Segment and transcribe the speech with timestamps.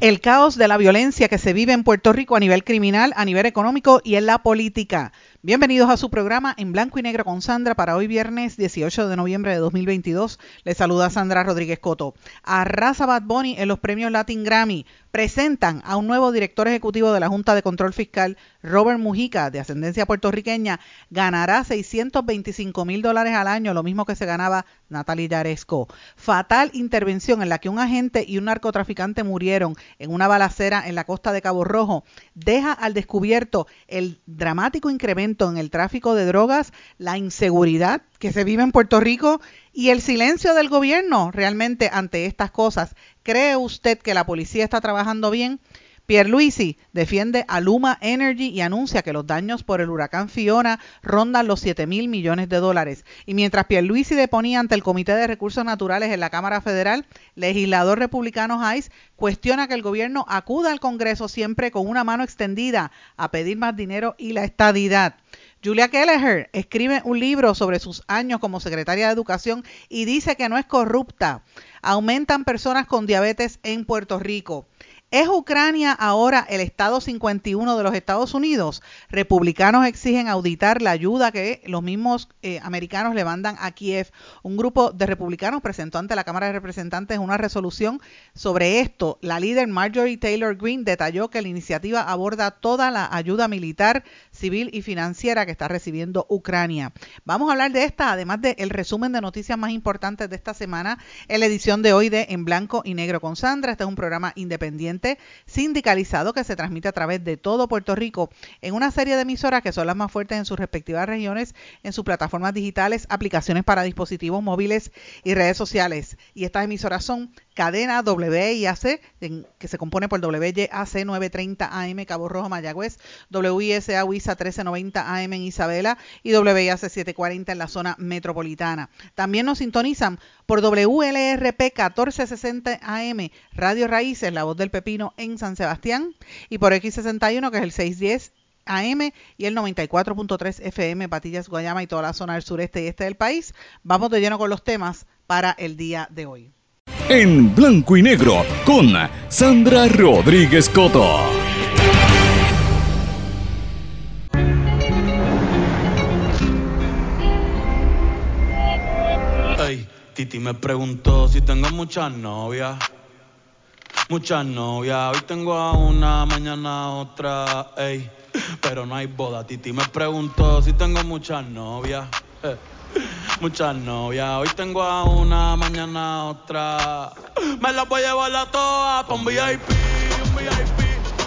[0.00, 3.24] El caos de la violencia que se vive en Puerto Rico a nivel criminal, a
[3.24, 5.12] nivel económico y en la política.
[5.42, 9.16] Bienvenidos a su programa en blanco y negro con Sandra para hoy viernes 18 de
[9.16, 10.38] noviembre de 2022.
[10.62, 12.14] Les saluda Sandra Rodríguez Coto.
[12.44, 14.86] Arrasa Bad Bunny en los premios Latin Grammy.
[15.10, 19.60] Presentan a un nuevo director ejecutivo de la Junta de Control Fiscal, Robert Mujica, de
[19.60, 20.80] ascendencia puertorriqueña.
[21.10, 25.88] Ganará 625 mil dólares al año, lo mismo que se ganaba Natalie Yaresco.
[26.16, 30.94] Fatal intervención en la que un agente y un narcotraficante murieron en una balacera en
[30.94, 32.04] la costa de Cabo Rojo.
[32.34, 38.44] Deja al descubierto el dramático incremento en el tráfico de drogas, la inseguridad que se
[38.44, 39.40] vive en Puerto Rico
[39.72, 42.94] y el silencio del gobierno realmente ante estas cosas.
[43.28, 45.60] ¿Cree usted que la policía está trabajando bien?
[46.06, 51.46] Pierluisi defiende a Luma Energy y anuncia que los daños por el huracán Fiona rondan
[51.46, 53.04] los 7 mil millones de dólares.
[53.26, 57.04] Y mientras Pierluisi deponía ante el Comité de Recursos Naturales en la Cámara Federal,
[57.34, 62.92] legislador republicano Hayes cuestiona que el gobierno acuda al Congreso siempre con una mano extendida
[63.18, 65.16] a pedir más dinero y la estadidad.
[65.62, 70.48] Julia Kelleher escribe un libro sobre sus años como secretaria de Educación y dice que
[70.48, 71.42] no es corrupta.
[71.82, 74.68] Aumentan personas con diabetes en Puerto Rico.
[75.10, 78.82] ¿Es Ucrania ahora el Estado 51 de los Estados Unidos?
[79.08, 84.10] Republicanos exigen auditar la ayuda que los mismos eh, americanos le mandan a Kiev.
[84.42, 88.02] Un grupo de republicanos presentó ante la Cámara de Representantes una resolución
[88.34, 89.18] sobre esto.
[89.22, 94.68] La líder Marjorie Taylor Greene detalló que la iniciativa aborda toda la ayuda militar, civil
[94.74, 96.92] y financiera que está recibiendo Ucrania.
[97.24, 100.98] Vamos a hablar de esta, además del resumen de noticias más importantes de esta semana
[101.28, 103.72] en la edición de hoy de En Blanco y Negro con Sandra.
[103.72, 104.97] Este es un programa independiente
[105.46, 109.62] sindicalizado que se transmite a través de todo Puerto Rico en una serie de emisoras
[109.62, 113.82] que son las más fuertes en sus respectivas regiones, en sus plataformas digitales, aplicaciones para
[113.82, 114.92] dispositivos móviles
[115.24, 116.16] y redes sociales.
[116.34, 119.00] Y estas emisoras son cadena WIAC,
[119.58, 122.98] que se compone por WYAC 930 AM Cabo Rojo Mayagüez,
[123.32, 128.90] WISA WISA 1390 AM en Isabela y WIAC 740 en la zona metropolitana.
[129.16, 135.56] También nos sintonizan por WLRP 1460 AM Radio Raíces, la voz del pepino en San
[135.56, 136.14] Sebastián
[136.48, 138.32] y por X61 que es el 610
[138.66, 143.02] AM y el 94.3 FM Patillas, Guayama y toda la zona del sureste y este
[143.02, 143.52] del país.
[143.82, 146.52] Vamos de lleno con los temas para el día de hoy
[147.08, 148.92] en blanco y negro con
[149.28, 151.06] Sandra Rodríguez Coto.
[159.58, 162.76] Hey, Titi me preguntó si tengo muchas novias.
[164.10, 168.10] Muchas novias, hoy tengo a una, mañana a otra, ey,
[168.60, 169.46] pero no hay boda.
[169.46, 172.06] Titi me preguntó si tengo muchas novias.
[172.42, 172.56] Eh
[173.40, 174.28] muchas novias.
[174.38, 177.12] Hoy tengo a una, mañana a otra.
[177.60, 179.68] Me las voy a llevar a todas pa' un VIP,
[180.24, 180.80] un VIP.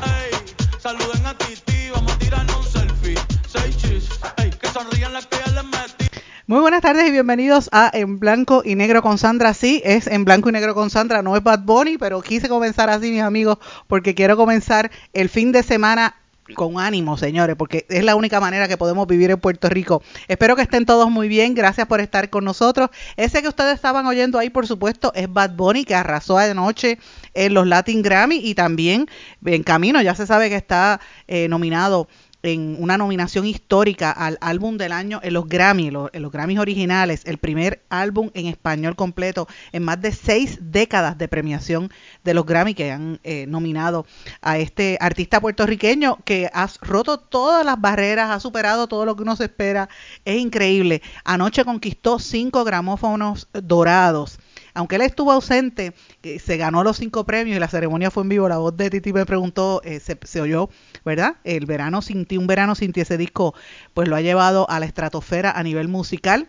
[0.04, 3.16] Ey, saluden a Titi, vamos a tirarnos un selfie.
[3.48, 6.08] Seis chis, ey, que sonrían las que ya les metí.
[6.48, 9.54] Muy buenas tardes y bienvenidos a En Blanco y Negro con Sandra.
[9.54, 12.90] Sí, es En Blanco y Negro con Sandra, no es Bad Bunny, pero quise comenzar
[12.90, 13.58] así, mis amigos,
[13.88, 16.16] porque quiero comenzar el fin de semana
[16.54, 20.02] con ánimo, señores, porque es la única manera que podemos vivir en Puerto Rico.
[20.28, 22.90] Espero que estén todos muy bien, gracias por estar con nosotros.
[23.18, 26.98] Ese que ustedes estaban oyendo ahí, por supuesto, es Bad Bunny, que arrasó anoche
[27.34, 29.08] en los Latin Grammy y también
[29.46, 32.08] en camino, ya se sabe que está eh, nominado
[32.44, 37.22] en una nominación histórica al álbum del año en los Grammy, en los, Grammys originales,
[37.26, 41.92] el primer álbum en español completo en más de seis décadas de premiación
[42.24, 44.06] de los Grammy que han eh, nominado
[44.42, 49.24] a este artista puertorriqueño que ha roto todas las barreras, ha superado todo lo que
[49.24, 49.90] uno se espera.
[50.26, 51.02] Es increíble.
[51.24, 54.40] Anoche conquistó cinco gramófonos dorados
[54.74, 55.94] aunque él estuvo ausente,
[56.40, 58.48] se ganó los cinco premios y la ceremonia fue en vivo.
[58.48, 60.70] La voz de Titi me preguntó, eh, se, oyó,
[61.06, 61.36] ¿verdad?
[61.44, 63.54] El verano sin ti, un verano sin ti, ese disco,
[63.94, 66.48] pues lo ha llevado a la estratosfera a nivel musical.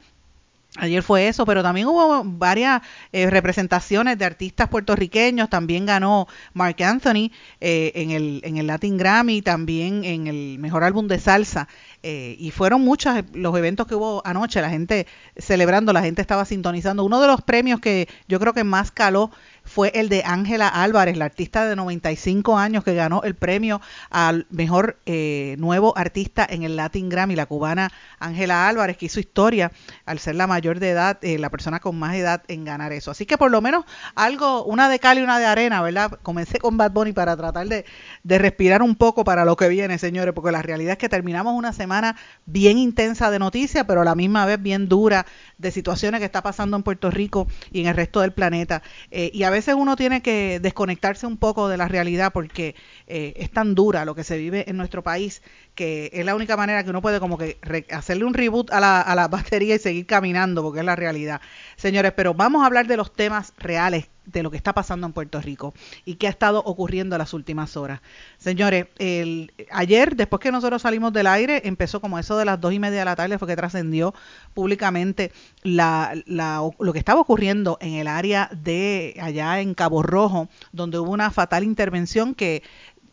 [0.78, 2.81] Ayer fue eso, pero también hubo varias
[3.12, 5.50] eh, representaciones de artistas puertorriqueños.
[5.50, 10.82] También ganó Mark Anthony eh, en, el, en el Latin Grammy, también en el mejor
[10.82, 11.69] álbum de salsa.
[12.02, 15.06] Eh, y fueron muchos los eventos que hubo anoche, la gente
[15.37, 17.05] celebrando, la gente estaba sintonizando.
[17.05, 19.31] Uno de los premios que yo creo que más caló
[19.72, 23.80] fue el de Ángela Álvarez, la artista de 95 años que ganó el premio
[24.10, 29.19] al mejor eh, nuevo artista en el Latin Grammy, la cubana Ángela Álvarez, que hizo
[29.19, 29.72] historia
[30.04, 33.10] al ser la mayor de edad, eh, la persona con más edad en ganar eso.
[33.10, 36.19] Así que por lo menos algo, una de cal y una de arena, ¿verdad?
[36.22, 37.86] Comencé con Bad Bunny para tratar de,
[38.24, 41.54] de respirar un poco para lo que viene, señores, porque la realidad es que terminamos
[41.54, 45.24] una semana bien intensa de noticias, pero a la misma vez bien dura
[45.56, 48.82] de situaciones que está pasando en Puerto Rico y en el resto del planeta.
[49.10, 52.74] Eh, y a veces uno tiene que desconectarse un poco de la realidad porque
[53.06, 55.42] eh, es tan dura lo que se vive en nuestro país
[55.74, 57.58] que es la única manera que uno puede como que
[57.90, 61.40] hacerle un reboot a la, a la batería y seguir caminando porque es la realidad.
[61.76, 65.12] Señores, pero vamos a hablar de los temas reales de lo que está pasando en
[65.12, 65.74] Puerto Rico
[66.04, 68.00] y qué ha estado ocurriendo en las últimas horas.
[68.38, 72.72] Señores, el, ayer, después que nosotros salimos del aire, empezó como eso de las dos
[72.72, 74.14] y media de la tarde, fue que trascendió
[74.54, 75.32] públicamente
[75.62, 80.98] la, la, lo que estaba ocurriendo en el área de allá en Cabo Rojo, donde
[80.98, 82.62] hubo una fatal intervención que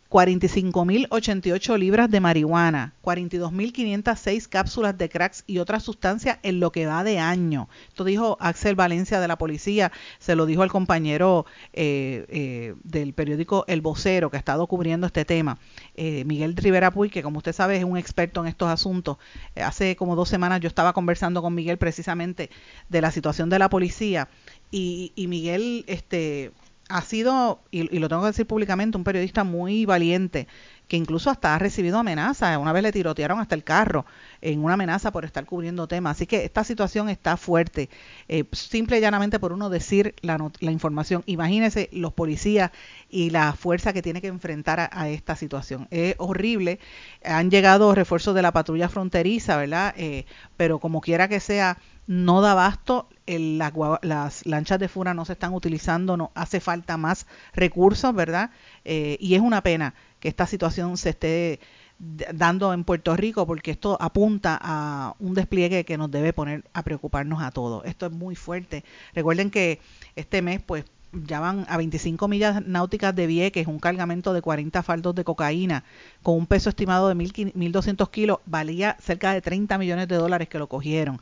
[0.10, 7.04] 45.088 libras de marihuana, 42.506 cápsulas de cracks y otras sustancias en lo que va
[7.04, 7.68] de año.
[7.90, 13.14] Esto dijo Axel Valencia de la policía, se lo dijo al compañero eh, eh, del
[13.14, 15.58] periódico El Vocero que ha estado cubriendo este tema,
[15.96, 19.18] eh, Miguel Rivera Puy, que como usted sabe es un experto en estos asuntos.
[19.62, 22.50] hace como dos semanas yo estaba conversando con Miguel precisamente
[22.88, 24.30] de la situación de la policía
[24.72, 26.54] y, y Miguel este
[26.90, 30.48] ha sido, y, lo tengo que decir públicamente, un periodista muy valiente,
[30.88, 32.58] que incluso hasta ha recibido amenazas.
[32.58, 34.06] Una vez le tirotearon hasta el carro
[34.42, 36.18] en una amenaza por estar cubriendo temas.
[36.18, 37.90] Así que esta situación está fuerte.
[38.28, 41.24] Eh, simple y llanamente por uno decir la, la, información.
[41.26, 42.72] Imagínese los policías
[43.10, 45.88] y la fuerza que tiene que enfrentar a, esta situación.
[45.92, 46.80] Es horrible.
[47.24, 49.94] Han llegado refuerzos de la patrulla fronteriza, ¿verdad?
[49.98, 50.26] Eh,
[50.56, 51.78] pero como quiera que sea,
[52.08, 57.28] no da abasto las, lanchas de fura no se están utilizando, no hace falta más
[57.54, 58.52] recursos, ¿verdad?
[58.86, 61.60] Eh, y es una pena que esta situación se esté
[62.00, 66.84] dando en Puerto Rico porque esto apunta a un despliegue que nos debe poner a
[66.84, 67.86] preocuparnos a todos.
[67.86, 68.84] Esto es muy fuerte.
[69.14, 69.80] Recuerden que
[70.16, 70.86] este mes pues
[71.26, 75.84] ya van a 25 millas náuticas de Vieques, un cargamento de 40 faldos de cocaína
[76.24, 80.60] con un peso estimado de 1.200 kilos, valía cerca de 30 millones de dólares que
[80.60, 81.20] lo cogieron.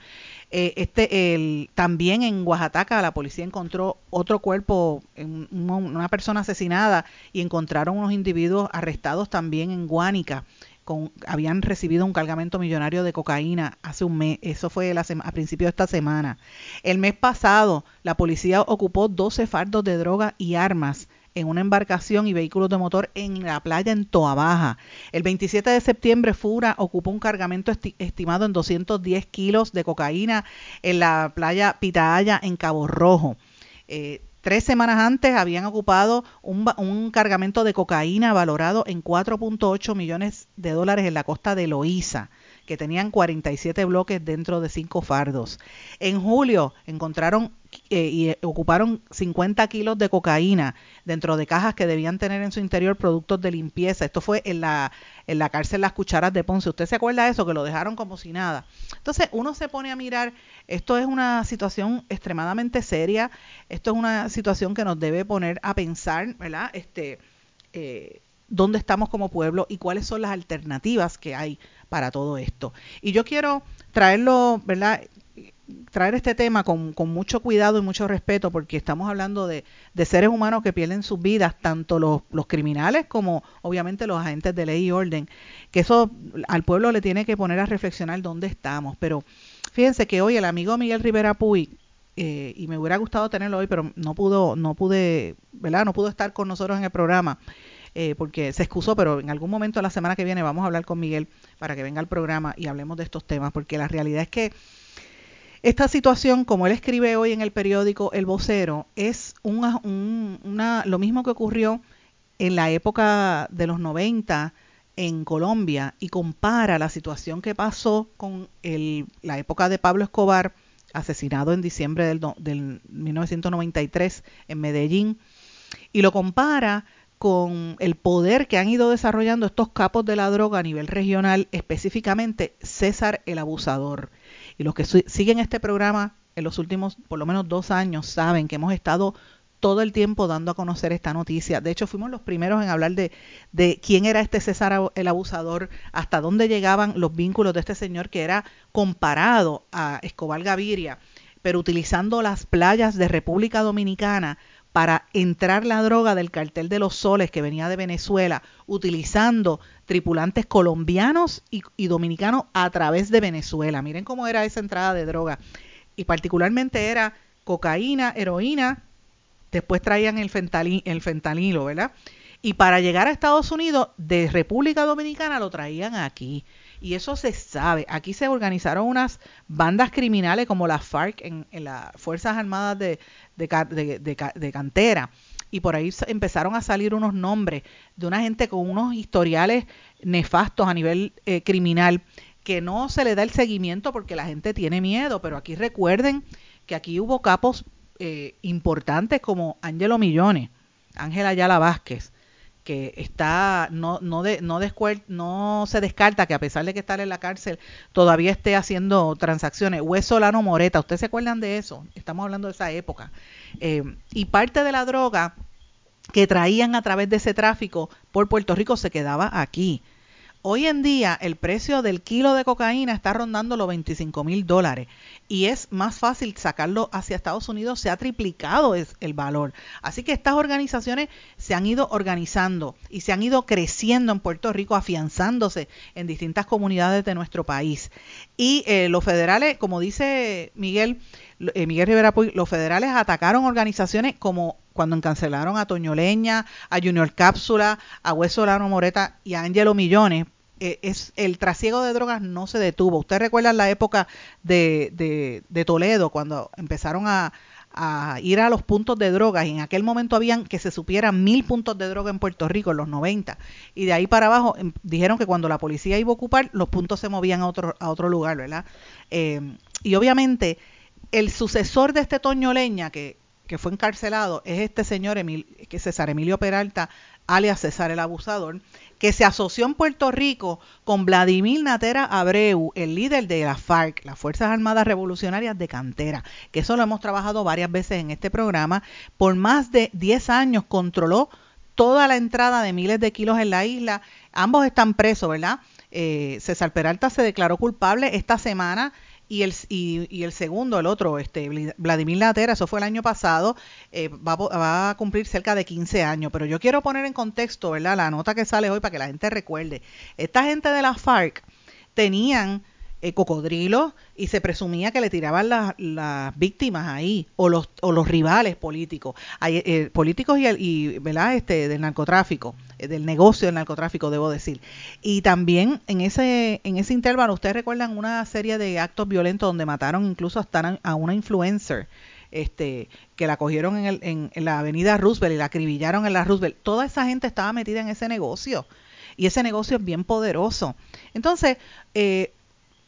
[0.51, 7.41] Eh, este, el, también en Oaxaca la policía encontró otro cuerpo, una persona asesinada y
[7.41, 10.43] encontraron unos individuos arrestados también en Guánica
[11.27, 14.39] habían recibido un cargamento millonario de cocaína hace un mes.
[14.41, 16.37] Eso fue a principios de esta semana.
[16.83, 22.27] El mes pasado, la policía ocupó 12 fardos de droga y armas en una embarcación
[22.27, 24.77] y vehículos de motor en la playa en Toa Baja.
[25.11, 30.45] El 27 de septiembre, Fura ocupó un cargamento estimado en 210 kilos de cocaína
[30.81, 33.35] en la playa Pitaya en Cabo Rojo.
[33.87, 40.49] Eh, Tres semanas antes habían ocupado un, un cargamento de cocaína valorado en 4.8 millones
[40.55, 42.29] de dólares en la costa de Loíza
[42.67, 45.59] que tenían 47 bloques dentro de cinco fardos.
[45.99, 47.53] En julio encontraron
[47.89, 52.59] eh, y ocuparon 50 kilos de cocaína dentro de cajas que debían tener en su
[52.59, 54.05] interior productos de limpieza.
[54.05, 54.91] Esto fue en la,
[55.27, 56.69] en la cárcel Las Cucharas de Ponce.
[56.69, 57.45] ¿Usted se acuerda de eso?
[57.45, 58.65] Que lo dejaron como si nada.
[58.97, 60.33] Entonces uno se pone a mirar,
[60.67, 63.31] esto es una situación extremadamente seria,
[63.69, 66.69] esto es una situación que nos debe poner a pensar, ¿verdad?
[66.73, 67.19] Este,
[67.73, 71.59] eh, dónde estamos como pueblo y cuáles son las alternativas que hay
[71.89, 72.73] para todo esto.
[73.01, 75.01] Y yo quiero traerlo, ¿verdad?
[75.91, 80.05] traer este tema con, con, mucho cuidado y mucho respeto porque estamos hablando de, de
[80.05, 84.65] seres humanos que pierden sus vidas, tanto los, los, criminales como obviamente los agentes de
[84.65, 85.27] ley y orden,
[85.71, 86.11] que eso
[86.47, 88.95] al pueblo le tiene que poner a reflexionar dónde estamos.
[88.97, 89.23] Pero
[89.71, 91.77] fíjense que hoy el amigo Miguel Rivera Puy,
[92.17, 95.83] eh, y me hubiera gustado tenerlo hoy, pero no pudo, no pude, ¿verdad?
[95.83, 97.39] No pudo estar con nosotros en el programa.
[97.97, 100.83] Eh, porque se excusó, pero en algún momento la semana que viene vamos a hablar
[100.83, 104.23] con Miguel para que venga al programa y hablemos de estos temas, porque la realidad
[104.23, 104.51] es que
[105.61, 110.99] esta situación, como él escribe hoy en el periódico El Vocero, es una, una, lo
[110.99, 111.81] mismo que ocurrió
[112.37, 114.53] en la época de los 90
[114.97, 118.49] en Colombia y compara la situación que pasó con
[119.21, 120.53] la época de Pablo Escobar,
[120.91, 125.17] asesinado en diciembre del, del 1993 en Medellín,
[125.93, 126.85] y lo compara
[127.17, 131.47] con el poder que han ido desarrollando estos capos de la droga a nivel regional,
[131.51, 134.11] específicamente César el Abusador.
[134.57, 138.47] Y los que siguen este programa en los últimos por lo menos dos años saben
[138.47, 139.15] que hemos estado
[139.59, 141.61] todo el tiempo dando a conocer esta noticia.
[141.61, 143.11] De hecho, fuimos los primeros en hablar de,
[143.51, 148.09] de quién era este César el Abusador, hasta dónde llegaban los vínculos de este señor
[148.09, 150.99] que era comparado a Escobar Gaviria,
[151.41, 154.37] pero utilizando las playas de República Dominicana
[154.75, 160.45] para entrar la droga del cartel de los soles que venía de Venezuela, utilizando tripulantes
[160.45, 163.81] colombianos y, dominicanos a través de Venezuela.
[163.81, 165.39] Miren cómo era esa entrada de droga.
[165.95, 167.13] Y particularmente era
[167.45, 168.83] cocaína, heroína,
[169.49, 170.29] después traían el,
[170.83, 171.93] el fentanilo, ¿verdad?
[172.41, 176.43] Y para llegar a Estados Unidos, de República Dominicana lo traían aquí
[176.81, 177.85] y eso se sabe.
[177.89, 182.99] Aquí se organizaron unas bandas criminales como las FARC en, las Fuerzas Armadas de,
[183.35, 185.09] de, Cantera.
[185.51, 187.63] Y por ahí empezaron a salir unos nombres
[187.95, 189.65] de una gente con unos historiales
[190.01, 192.01] nefastos a nivel eh, criminal
[192.43, 195.21] que no se le da el seguimiento porque la gente tiene miedo.
[195.21, 196.23] Pero aquí recuerden
[196.65, 197.65] que aquí hubo capos
[197.99, 200.49] eh, importantes como Ángelo Millones,
[200.95, 202.11] Ángela Ayala Vázquez,
[202.65, 204.59] que está no no de, no,
[205.07, 207.59] no se descarta que a pesar de que está en la cárcel
[207.93, 209.81] todavía esté haciendo transacciones.
[209.81, 211.85] Hueso Solano Moreta, ¿ustedes se acuerdan de eso?
[211.93, 213.11] Estamos hablando de esa época.
[213.59, 215.35] Eh, y parte de la droga
[216.11, 219.83] que traían a través de ese tráfico por Puerto Rico se quedaba aquí.
[220.41, 224.87] Hoy en día el precio del kilo de cocaína está rondando los 25 mil dólares
[225.27, 229.53] y es más fácil sacarlo hacia Estados Unidos, se ha triplicado el valor.
[229.81, 234.53] Así que estas organizaciones se han ido organizando y se han ido creciendo en Puerto
[234.53, 237.91] Rico, afianzándose en distintas comunidades de nuestro país.
[238.37, 240.99] Y eh, los federales, como dice Miguel,
[241.39, 246.79] eh, Miguel Rivera Puy, los federales atacaron organizaciones como cuando encancelaron a Toño Leña, a
[246.79, 250.25] Junior Cápsula, a Hueso Lano Moreta y a Angelo Millones
[250.59, 252.99] eh, es el trasiego de drogas no se detuvo.
[252.99, 254.07] Usted recuerda la época
[254.43, 257.33] de, de, Toledo, cuando empezaron a,
[257.73, 261.23] a, ir a los puntos de drogas y en aquel momento habían que se supieran
[261.23, 263.37] mil puntos de droga en Puerto Rico en los 90
[263.73, 266.69] y de ahí para abajo em, dijeron que cuando la policía iba a ocupar los
[266.69, 268.63] puntos se movían a otro, a otro lugar, ¿verdad?
[269.11, 270.57] Eh, y obviamente
[271.11, 275.79] el sucesor de este Toño Leña que, que fue encarcelado es este señor Emil, que
[275.79, 276.89] César Emilio Peralta
[277.27, 278.61] alias César el Abusador,
[278.99, 284.03] que se asoció en Puerto Rico con Vladimir Natera Abreu, el líder de la FARC,
[284.05, 288.29] las Fuerzas Armadas Revolucionarias de Cantera, que eso lo hemos trabajado varias veces en este
[288.29, 288.83] programa.
[289.17, 291.29] Por más de 10 años controló
[291.75, 294.01] toda la entrada de miles de kilos en la isla.
[294.31, 295.59] Ambos están presos, ¿verdad?
[295.91, 298.93] Eh, César Peralta se declaró culpable esta semana
[299.27, 303.55] y el, y, el segundo, el otro, este Vladimir Latera, eso fue el año pasado,
[303.91, 306.31] eh, va, va, a cumplir cerca de 15 años.
[306.31, 307.97] Pero yo quiero poner en contexto, ¿verdad?
[307.97, 309.81] La nota que sale hoy para que la gente recuerde.
[310.17, 311.43] Esta gente de la FARC
[311.93, 312.63] tenían
[313.05, 318.07] eh, cocodrilos y se presumía que le tiraban las víctimas ahí o los, o los
[318.07, 319.13] rivales políticos,
[319.45, 321.35] eh, políticos y, y ¿verdad?
[321.35, 324.59] Este, del narcotráfico, eh, del negocio del narcotráfico, debo decir.
[325.03, 329.67] Y también en ese, en ese intervalo, ustedes recuerdan una serie de actos violentos donde
[329.67, 331.87] mataron incluso hasta a una influencer.
[332.31, 336.13] Este, que la cogieron en, el, en, en la avenida Roosevelt y la acribillaron en
[336.13, 336.57] la Roosevelt.
[336.63, 338.65] Toda esa gente estaba metida en ese negocio
[339.15, 340.75] y ese negocio es bien poderoso.
[341.13, 341.57] Entonces,
[341.93, 342.33] eh,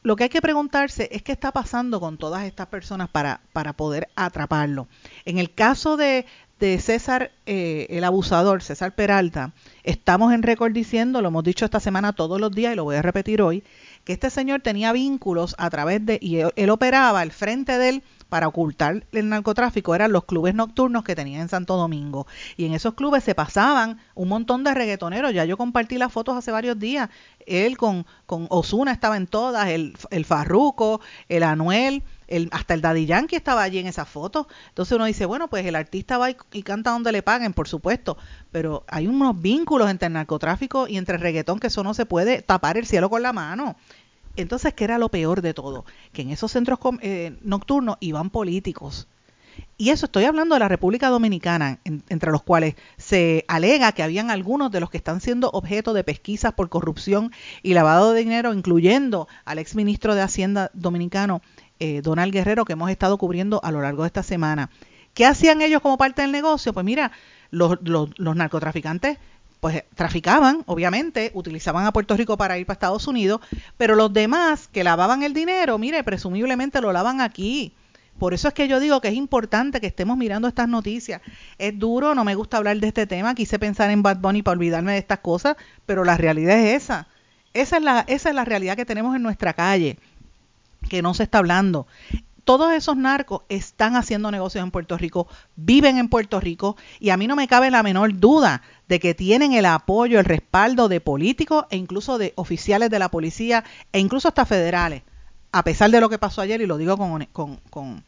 [0.08, 3.74] lo que hay que preguntarse es qué está pasando con todas estas personas para, para
[3.74, 4.88] poder atraparlo.
[5.26, 6.26] En el caso de,
[6.62, 9.52] de César, eh, el abusador, César Peralta,
[9.84, 12.96] estamos en récord diciendo, lo hemos dicho esta semana todos los días y lo voy
[12.96, 13.66] a repetir hoy,
[14.08, 18.04] que este señor tenía vínculos a través de, y él operaba al frente de él
[18.30, 22.26] para ocultar el narcotráfico eran los clubes nocturnos que tenía en Santo Domingo.
[22.56, 25.34] Y en esos clubes se pasaban un montón de reggaetoneros.
[25.34, 27.10] Ya yo compartí las fotos hace varios días.
[27.46, 32.82] Él con, con Osuna estaba en todas, el, el Farruco, el Anuel, el, hasta el
[32.82, 34.48] Daddy Yankee estaba allí en esas fotos.
[34.70, 37.68] Entonces uno dice, bueno, pues el artista va y, y, canta donde le paguen, por
[37.68, 38.18] supuesto,
[38.52, 42.06] pero hay unos vínculos entre el narcotráfico y entre el reggaetón que eso no se
[42.06, 43.76] puede tapar el cielo con la mano.
[44.38, 45.84] Entonces, ¿qué era lo peor de todo?
[46.14, 49.08] Que en esos centros eh, nocturnos iban políticos.
[49.80, 54.04] Y eso estoy hablando de la República Dominicana, en, entre los cuales se alega que
[54.04, 57.32] habían algunos de los que están siendo objeto de pesquisas por corrupción
[57.64, 61.42] y lavado de dinero, incluyendo al exministro de Hacienda dominicano,
[61.80, 64.70] eh, Donald Guerrero, que hemos estado cubriendo a lo largo de esta semana.
[65.14, 66.74] ¿Qué hacían ellos como parte del negocio?
[66.74, 67.12] Pues mira,
[67.50, 69.18] los, los, los narcotraficantes
[69.60, 73.42] pues traficaban, obviamente, utilizaban a Puerto Rico para ir para Estados Unidos,
[73.78, 77.74] pero los demás que lavaban el dinero, mire, presumiblemente lo lavan aquí.
[78.20, 81.22] Por eso es que yo digo que es importante que estemos mirando estas noticias.
[81.58, 84.58] Es duro, no me gusta hablar de este tema, quise pensar en Bad Bunny para
[84.58, 87.08] olvidarme de estas cosas, pero la realidad es esa.
[87.54, 89.98] Esa es la, esa es la realidad que tenemos en nuestra calle,
[90.88, 91.88] que no se está hablando
[92.48, 97.18] todos esos narcos están haciendo negocios en Puerto Rico, viven en Puerto Rico y a
[97.18, 101.02] mí no me cabe la menor duda de que tienen el apoyo, el respaldo de
[101.02, 105.04] políticos e incluso de oficiales de la policía e incluso hasta federales,
[105.52, 108.06] a pesar de lo que pasó ayer y lo digo con, con, con,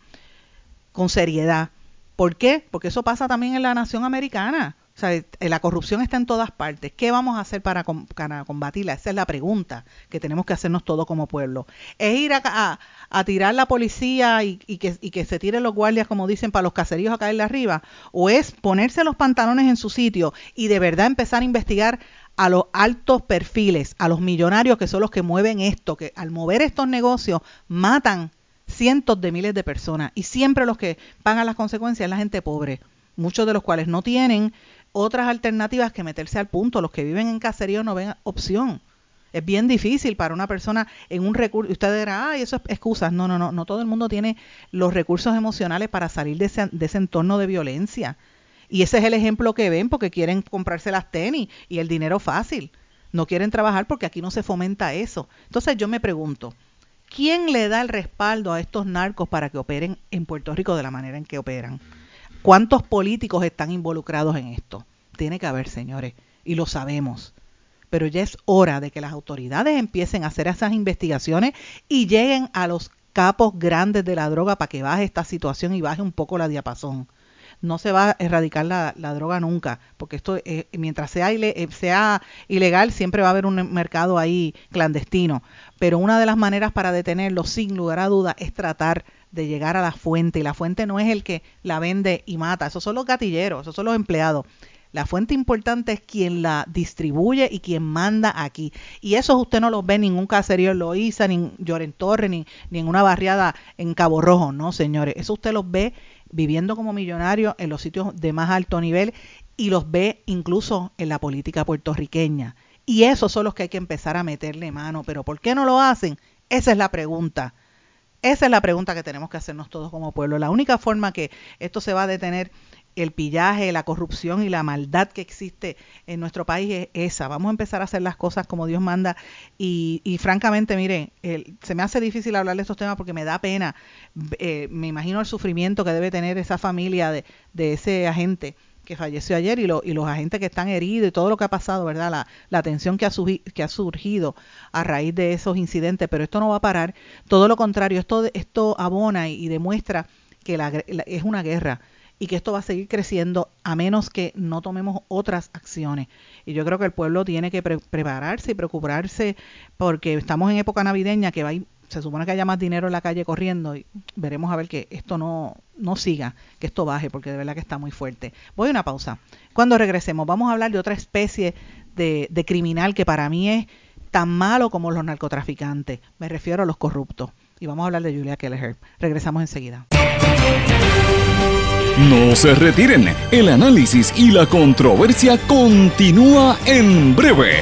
[0.94, 1.72] con seriedad.
[2.15, 2.65] ¿Por qué?
[2.72, 4.78] Porque eso pasa también en la nación americana.
[5.00, 6.92] O sea, la corrupción está en todas partes.
[6.92, 8.92] ¿Qué vamos a hacer para, combatirla?
[8.92, 11.68] Esa es la pregunta que tenemos que hacernos todos como pueblo.
[11.98, 16.06] ¿Es ir a, a, tirar la policía y, que, y, que, se tiren los guardias,
[16.06, 17.82] como dicen, para los caseríos a caerle arriba?
[18.12, 22.00] ¿O es ponerse los pantalones en su sitio y de verdad empezar a investigar
[22.36, 26.30] a los altos perfiles, a los millonarios que son los que mueven esto, que al
[26.30, 28.32] mover estos negocios matan
[28.68, 32.42] cientos de miles de personas y siempre los que pagan las consecuencias es la gente
[32.42, 32.82] pobre,
[33.20, 34.54] muchos de los cuales no tienen
[34.91, 36.82] otras alternativas que meterse al punto.
[36.82, 38.82] Los que viven en caserío no ven opción.
[39.32, 41.71] Es bien difícil para una persona en un recurso.
[41.71, 43.12] Usted dirá, ay, eso es excusas.
[43.12, 43.52] No, no, no.
[43.52, 44.38] No todo el mundo tiene
[44.71, 48.17] los recursos emocionales para salir de ese, de ese entorno de violencia.
[48.69, 52.19] Y ese es el ejemplo que ven porque quieren comprarse las tenis y el dinero
[52.19, 52.71] fácil.
[53.12, 55.28] No quieren trabajar porque aquí no se fomenta eso.
[55.45, 56.54] Entonces yo me pregunto,
[57.10, 60.84] ¿quién le da el respaldo a estos narcos para que operen en Puerto Rico de
[60.84, 61.80] la manera en que operan?
[62.41, 64.86] ¿Cuántos políticos están involucrados en esto?
[65.17, 66.13] Tiene que haber, señores,
[66.45, 67.34] y lo sabemos.
[67.89, 71.54] Pero ya es hora de que las autoridades empiecen a hacer esas investigaciones
[71.89, 75.82] y lleguen a los capos grandes de la droga para que baje esta situación y
[75.82, 77.10] baje un poco la diapasón.
[77.62, 82.21] No se va a erradicar la, droga nunca, porque esto, eh, mientras sea, eh, sea
[82.47, 85.43] ilegal, siempre va a haber un mercado ahí clandestino.
[85.78, 89.78] Pero una de las maneras para detenerlo, sin lugar a duda, es tratar de llegar
[89.78, 90.39] a la fuente.
[90.39, 93.62] Y la fuente no es el que la vende y mata, esos son los gatilleros,
[93.62, 94.46] esos son los empleados.
[94.92, 98.74] La fuente importante es quien la distribuye y quien manda aquí.
[99.02, 101.94] Y eso usted no lo ve en ningún caserío en Loíza, ni en Lloren
[102.28, 105.13] ni, ni en una barriada en Cabo Rojo, no, señores.
[105.15, 105.94] Eso usted los ve
[106.32, 109.13] viviendo como millonarios en los sitios de más alto nivel
[109.58, 112.56] y los ve incluso en la política puertorriqueña.
[112.88, 115.04] Y esos son los que hay que empezar a meterle mano.
[115.04, 116.18] Pero ¿por qué no lo hacen?
[116.50, 117.54] Esa es la pregunta.
[118.21, 120.39] Esa es la pregunta que tenemos que hacernos todos como pueblo.
[120.39, 122.51] La única forma que esto se va a detener,
[122.95, 127.29] el pillaje, la corrupción y la maldad que existe en nuestro país es esa.
[127.29, 129.15] Vamos a empezar a hacer las cosas como Dios manda.
[129.58, 131.13] Y, y francamente, mire,
[131.62, 133.75] se me hace difícil hablar de estos temas porque me da pena.
[134.38, 138.55] Eh, me imagino el sufrimiento que debe tener esa familia de, de ese agente
[138.89, 141.43] que falleció ayer y, lo, y los agentes que están heridos y todo lo que
[141.43, 142.10] ha pasado, ¿verdad?
[142.10, 143.12] La, la tensión que ha,
[143.54, 144.36] que ha surgido
[144.71, 146.95] a raíz de esos incidentes, pero esto no va a parar.
[147.28, 150.08] Todo lo contrario, esto, esto abona y, demuestra
[150.43, 150.69] que la,
[151.06, 151.82] es una guerra
[152.17, 156.08] y que esto va a seguir creciendo a menos que no tomemos otras acciones.
[156.47, 159.38] Y yo creo que el pueblo tiene que prepararse y preocuparse
[159.78, 161.52] porque estamos en época navideña que va
[161.89, 164.88] se supone que haya más dinero en la calle corriendo y veremos a ver que
[164.91, 168.34] esto no, no siga, que esto baje, porque de verdad que está muy fuerte.
[168.56, 169.19] Voy a una pausa.
[169.54, 171.56] Cuando regresemos, vamos a hablar de otra especie
[171.95, 173.67] de, de criminal que para mí es
[174.12, 175.99] tan malo como los narcotraficantes.
[176.17, 177.32] Me refiero a los corruptos.
[177.60, 178.78] Y vamos a hablar de Julia Kelleher.
[178.99, 179.86] Regresamos enseguida.
[182.08, 187.62] No se retiren, el análisis y la controversia continúa en breve,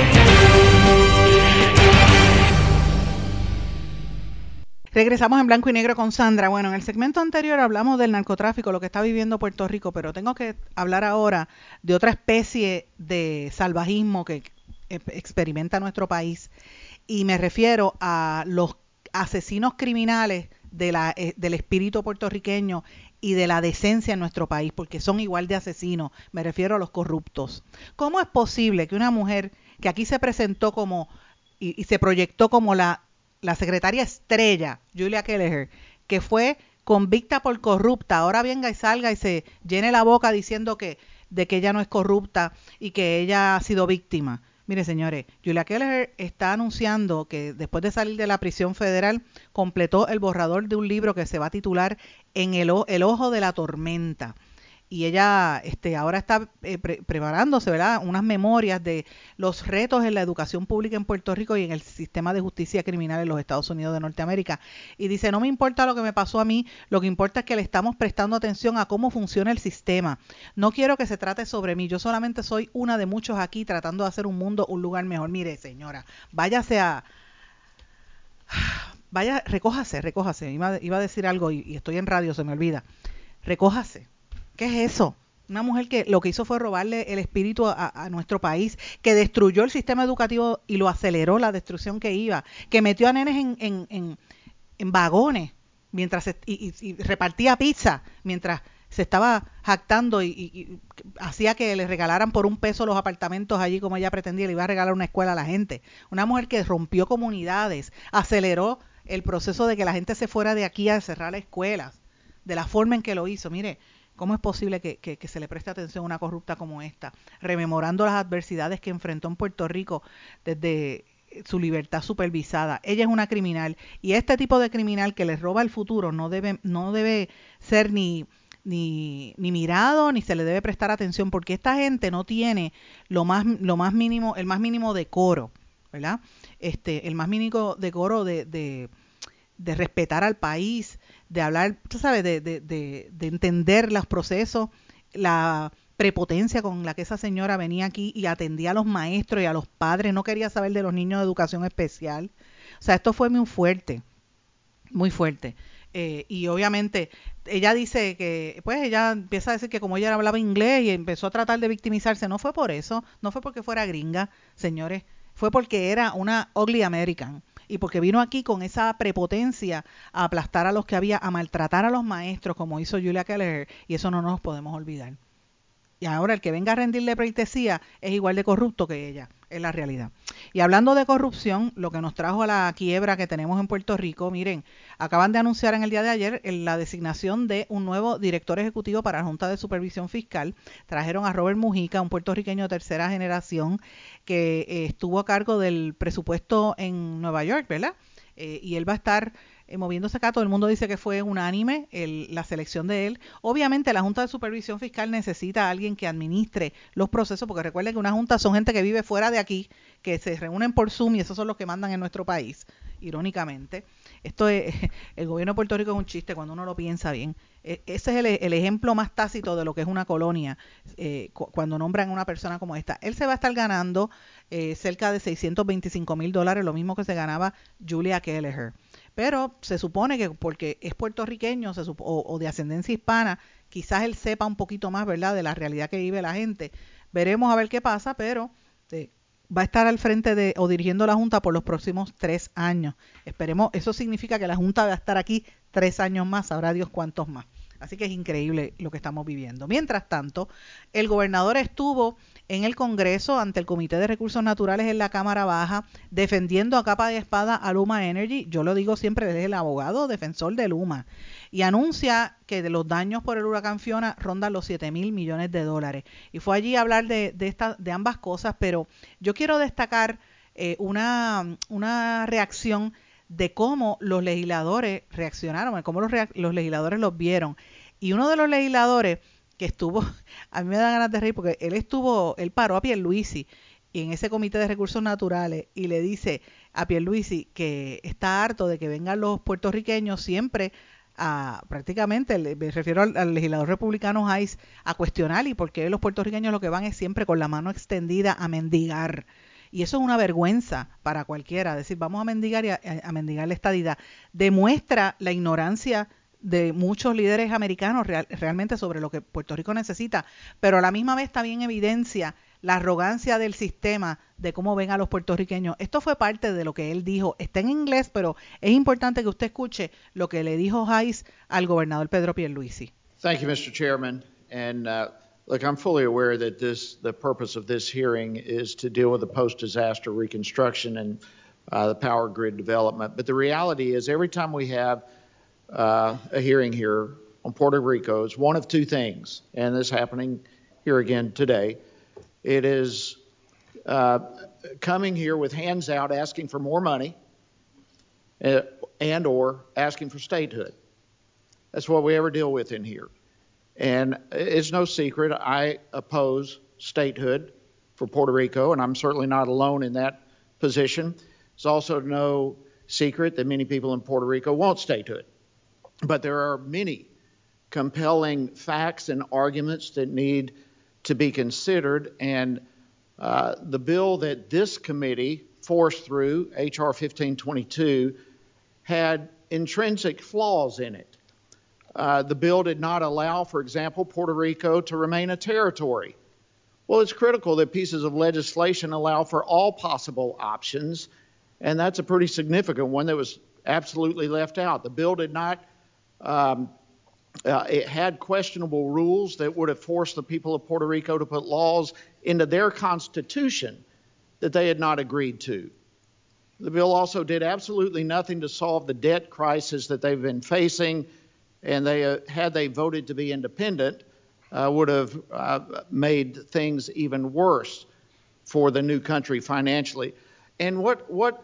[4.93, 6.49] Regresamos en blanco y negro con Sandra.
[6.49, 10.11] Bueno, en el segmento anterior hablamos del narcotráfico, lo que está viviendo Puerto Rico, pero
[10.11, 11.47] tengo que hablar ahora
[11.81, 14.43] de otra especie de salvajismo que
[14.89, 16.51] experimenta nuestro país.
[17.07, 18.75] Y me refiero a los
[19.13, 22.83] asesinos criminales eh, del espíritu puertorriqueño
[23.21, 26.11] y de la decencia en nuestro país, porque son igual de asesinos.
[26.33, 27.63] Me refiero a los corruptos.
[27.95, 31.07] ¿Cómo es posible que una mujer que aquí se presentó como
[31.59, 33.03] y se proyectó como la
[33.41, 35.69] la secretaria estrella, Julia Kelleher,
[36.07, 40.77] que fue convicta por corrupta, ahora venga y salga y se llene la boca diciendo
[40.77, 40.97] que
[41.29, 44.43] de que ella no es corrupta y que ella ha sido víctima.
[44.67, 49.23] Mire, señores, Julia Kelleher está anunciando que después de salir de la prisión federal
[49.53, 51.97] completó el borrador de un libro que se va a titular
[52.33, 54.35] En el, el ojo de la tormenta
[54.91, 58.01] y ella este, ahora está eh, preparándose, ¿verdad?
[58.03, 59.05] Unas memorias de
[59.37, 62.83] los retos en la educación pública en Puerto Rico y en el sistema de justicia
[62.83, 64.59] criminal en los Estados Unidos de Norteamérica.
[64.97, 67.45] Y dice, no me importa lo que me pasó a mí, lo que importa es
[67.45, 70.19] que le estamos prestando atención a cómo funciona el sistema.
[70.57, 74.03] No quiero que se trate sobre mí, yo solamente soy una de muchos aquí tratando
[74.03, 75.29] de hacer un mundo un lugar mejor.
[75.29, 77.05] Mire, señora, váyase a...
[79.09, 80.51] Vaya, recójase, recójase.
[80.51, 82.83] Iba, iba a decir algo y, y estoy en radio, se me olvida.
[83.43, 84.11] Recójase
[84.55, 85.15] ¿Qué es eso?
[85.51, 89.65] Una mujer que lo que hizo fue robarle el espíritu a, nuestro país, que destruyó
[89.65, 94.17] el sistema educativo y lo aceleró la destrucción que iba, que metió a nenes en,
[94.79, 95.51] vagones
[95.91, 100.79] mientras y, repartía pizza mientras se estaba jactando y,
[101.19, 104.63] hacía que le regalaran por un peso los apartamentos allí como ella pretendía, le iba
[104.63, 105.81] a regalar una escuela a la gente.
[106.11, 110.63] Una mujer que rompió comunidades, aceleró el proceso de que la gente se fuera de
[110.63, 112.01] aquí a cerrar escuelas,
[112.45, 113.49] de la forma en que lo hizo.
[113.49, 113.79] Mire,
[114.15, 117.13] ¿Cómo es posible que, se le preste atención a una corrupta como esta?
[117.41, 120.03] Rememorando las adversidades que enfrentó en Puerto Rico
[120.45, 121.05] desde
[121.45, 122.81] su libertad supervisada.
[122.83, 126.29] Ella es una criminal y este tipo de criminal que le roba el futuro no
[126.29, 128.25] debe, no debe ser ni,
[128.63, 132.73] ni, ni, mirado ni se le debe prestar atención porque esta gente no tiene
[133.07, 135.51] lo más, lo más mínimo, el más mínimo decoro,
[135.91, 136.19] ¿verdad?
[136.59, 138.89] Este, el más mínimo decoro de, de,
[139.57, 140.99] de respetar al país,
[141.31, 144.67] de hablar, tú sabes, de, de, de, entender los procesos,
[145.13, 149.45] la prepotencia con la que esa señora venía aquí y atendía a los maestros y
[149.45, 152.31] a los padres, no quería saber de los niños de educación especial.
[152.79, 154.01] O sea, esto fue muy fuerte,
[154.89, 155.55] muy fuerte.
[155.93, 157.09] Eh, y obviamente
[157.45, 161.27] ella dice que, pues ella empieza a decir que como ella hablaba inglés y empezó
[161.27, 165.49] a tratar de victimizarse, no fue por eso, no fue porque fuera gringa, señores, fue
[165.49, 170.73] porque era una ugly American y porque vino aquí con esa prepotencia a aplastar a
[170.73, 174.21] los que había, a maltratar a los maestros, como hizo Julia Keller, y eso no
[174.21, 175.13] nos podemos olvidar.
[176.01, 179.61] Y ahora el que venga a rendirle pleitesía es igual de corrupto que ella, es
[179.61, 180.09] la realidad.
[180.51, 183.95] Y hablando de corrupción, lo que nos trajo a la quiebra que tenemos en Puerto
[183.97, 184.63] Rico, miren,
[184.97, 189.03] acaban de anunciar en el día de ayer la designación de un nuevo director ejecutivo
[189.03, 190.55] para la Junta de Supervisión Fiscal.
[190.87, 193.79] Trajeron a Robert Mujica, un puertorriqueño de tercera generación,
[194.25, 197.93] que eh, estuvo a cargo del presupuesto en Nueva York, ¿verdad?
[198.37, 199.33] Eh, y él va a estar
[199.71, 200.31] eh, moviéndose acá.
[200.31, 201.87] Todo el mundo dice que fue unánime
[202.29, 203.19] la selección de él.
[203.41, 207.93] Obviamente la Junta de Supervisión Fiscal necesita a alguien que administre los procesos, porque recuerden
[207.93, 209.69] que una junta son gente que vive fuera de aquí,
[210.01, 212.65] que se reúnen por Zoom y esos son los que mandan en nuestro país,
[212.99, 213.85] irónicamente.
[214.23, 214.73] Esto es,
[215.15, 217.35] el gobierno de Puerto Rico es un chiste cuando uno lo piensa bien.
[217.63, 220.57] E, ese es el, ejemplo más tácito de lo que es una colonia
[220.97, 222.97] eh, cuando nombran a una persona como esta.
[223.01, 224.09] Él se va a estar ganando
[224.49, 227.53] eh, cerca de 625 mil dólares, lo mismo que se ganaba
[227.87, 228.73] Julia Kelleher.
[229.15, 234.55] Pero se supone que porque es puertorriqueño o, de ascendencia hispana, quizás él sepa un
[234.55, 236.71] poquito más, ¿verdad?, de la realidad que vive la gente.
[237.11, 238.51] Veremos a ver qué pasa, pero
[238.91, 239.11] eh,
[239.55, 242.95] va a estar al frente de o dirigiendo la Junta por los próximos tres años.
[243.25, 246.89] Esperemos, eso significa que la Junta va a estar aquí tres años más, sabrá Dios
[246.89, 247.45] cuántos más.
[247.81, 249.67] Así que es increíble lo que estamos viviendo.
[249.67, 250.47] Mientras tanto,
[250.93, 252.17] el gobernador estuvo
[252.47, 256.83] en el Congreso ante el Comité de Recursos Naturales en la Cámara Baja defendiendo a
[256.83, 258.45] capa de espada a Luma Energy.
[258.49, 261.07] Yo lo digo siempre desde el abogado defensor de Luma.
[261.49, 265.63] Y anuncia que los daños por el huracán Fiona rondan los 7 mil millones de
[265.63, 266.03] dólares.
[266.31, 268.87] Y fue allí a hablar de, de, de ambas cosas, pero
[269.19, 270.19] yo quiero destacar
[270.55, 272.93] eh, una, una reacción
[273.31, 277.55] de cómo los legisladores reaccionaron, cómo los, los legisladores los vieron.
[277.99, 279.19] Y uno de los legisladores
[279.57, 280.03] que estuvo,
[280.51, 283.47] a mí me da ganas de reír porque él estuvo, él paró a Pierluisi
[283.93, 286.41] y en ese comité de recursos naturales y le dice
[286.73, 290.73] a Pierluisi que está harto de que vengan los puertorriqueños siempre
[291.17, 296.59] a prácticamente, me refiero al, legislador republicano Hayes, a cuestionar y porque los puertorriqueños lo
[296.59, 299.25] que van es siempre con la mano extendida a mendigar.
[299.71, 301.75] Y eso es una vergüenza para cualquiera.
[301.75, 303.97] Decir, vamos a mendigar y a, mendigar la estadidad.
[304.33, 306.09] Demuestra la ignorancia
[306.41, 310.25] de muchos líderes americanos realmente sobre lo que Puerto Rico necesita,
[310.59, 314.97] pero a la misma vez también evidencia la arrogancia del sistema de cómo ven a
[314.97, 315.75] los puertorriqueños.
[315.79, 317.35] Esto fue parte de lo que él dijo.
[317.39, 321.67] Está en inglés, pero es importante que usted escuche lo que le dijo Hayes al
[321.67, 322.91] gobernador Pedro Pierluisi.
[323.21, 323.71] Thank you, Mr.
[323.71, 324.23] Chairman.
[324.51, 325.11] And uh,
[325.51, 329.19] Look, I'm fully aware that this, the purpose of this hearing is to deal with
[329.19, 331.19] the post-disaster reconstruction and
[331.69, 333.17] uh, the power grid development.
[333.17, 335.03] But the reality is, every time we have
[335.69, 339.91] uh, a hearing here on Puerto Rico, it's one of two things, and this is
[339.91, 340.39] happening
[340.85, 341.79] here again today.
[342.45, 343.17] It is
[343.85, 344.19] uh,
[344.79, 347.13] coming here with hands out, asking for more money,
[348.41, 348.61] uh,
[349.01, 350.73] and or asking for statehood.
[351.73, 353.09] That's what we ever deal with in here.
[353.81, 357.51] And it's no secret, I oppose statehood
[357.95, 360.21] for Puerto Rico, and I'm certainly not alone in that
[360.59, 361.15] position.
[361.55, 365.25] It's also no secret that many people in Puerto Rico want statehood.
[366.03, 367.07] But there are many
[367.71, 370.53] compelling facts and arguments that need
[371.05, 372.61] to be considered, and
[373.17, 376.89] uh, the bill that this committee forced through, H.R.
[376.89, 378.15] 1522,
[378.83, 381.17] had intrinsic flaws in it.
[381.95, 386.15] Uh, the bill did not allow, for example, Puerto Rico to remain a territory.
[386.87, 391.09] Well, it's critical that pieces of legislation allow for all possible options,
[391.59, 394.83] and that's a pretty significant one that was absolutely left out.
[394.83, 395.63] The bill did not,
[396.21, 396.69] um,
[397.45, 401.25] uh, it had questionable rules that would have forced the people of Puerto Rico to
[401.25, 403.83] put laws into their constitution
[404.39, 405.69] that they had not agreed to.
[406.59, 411.07] The bill also did absolutely nothing to solve the debt crisis that they've been facing
[411.63, 414.03] and they uh, had they voted to be independent,
[414.51, 417.85] uh, would have uh, made things even worse
[418.45, 420.13] for the new country financially.
[420.59, 421.43] And what what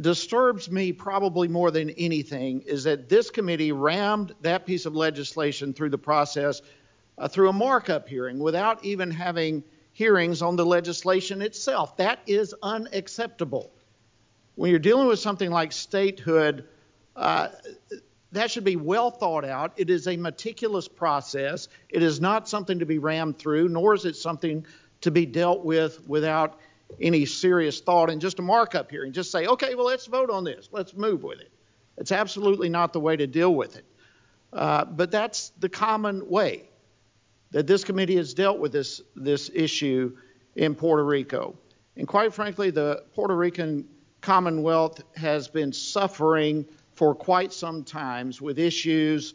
[0.00, 5.72] disturbs me probably more than anything is that this committee rammed that piece of legislation
[5.74, 6.62] through the process
[7.18, 9.62] uh, through a markup hearing without even having
[9.92, 11.96] hearings on the legislation itself.
[11.98, 13.72] That is unacceptable.
[14.54, 16.66] When you're dealing with something like statehood,
[17.14, 17.48] uh,
[18.32, 19.72] that should be well thought out.
[19.76, 21.68] It is a meticulous process.
[21.88, 24.66] It is not something to be rammed through, nor is it something
[25.00, 26.58] to be dealt with without
[27.00, 30.30] any serious thought and just a markup here and just say, okay, well, let's vote
[30.30, 30.68] on this.
[30.72, 31.50] Let's move with it.
[31.96, 33.84] It's absolutely not the way to deal with it.
[34.52, 36.64] Uh, but that's the common way
[37.52, 40.16] that this committee has dealt with this, this issue
[40.56, 41.56] in Puerto Rico.
[41.96, 43.88] And quite frankly, the Puerto Rican
[44.20, 46.66] Commonwealth has been suffering
[47.00, 49.32] for quite some times with issues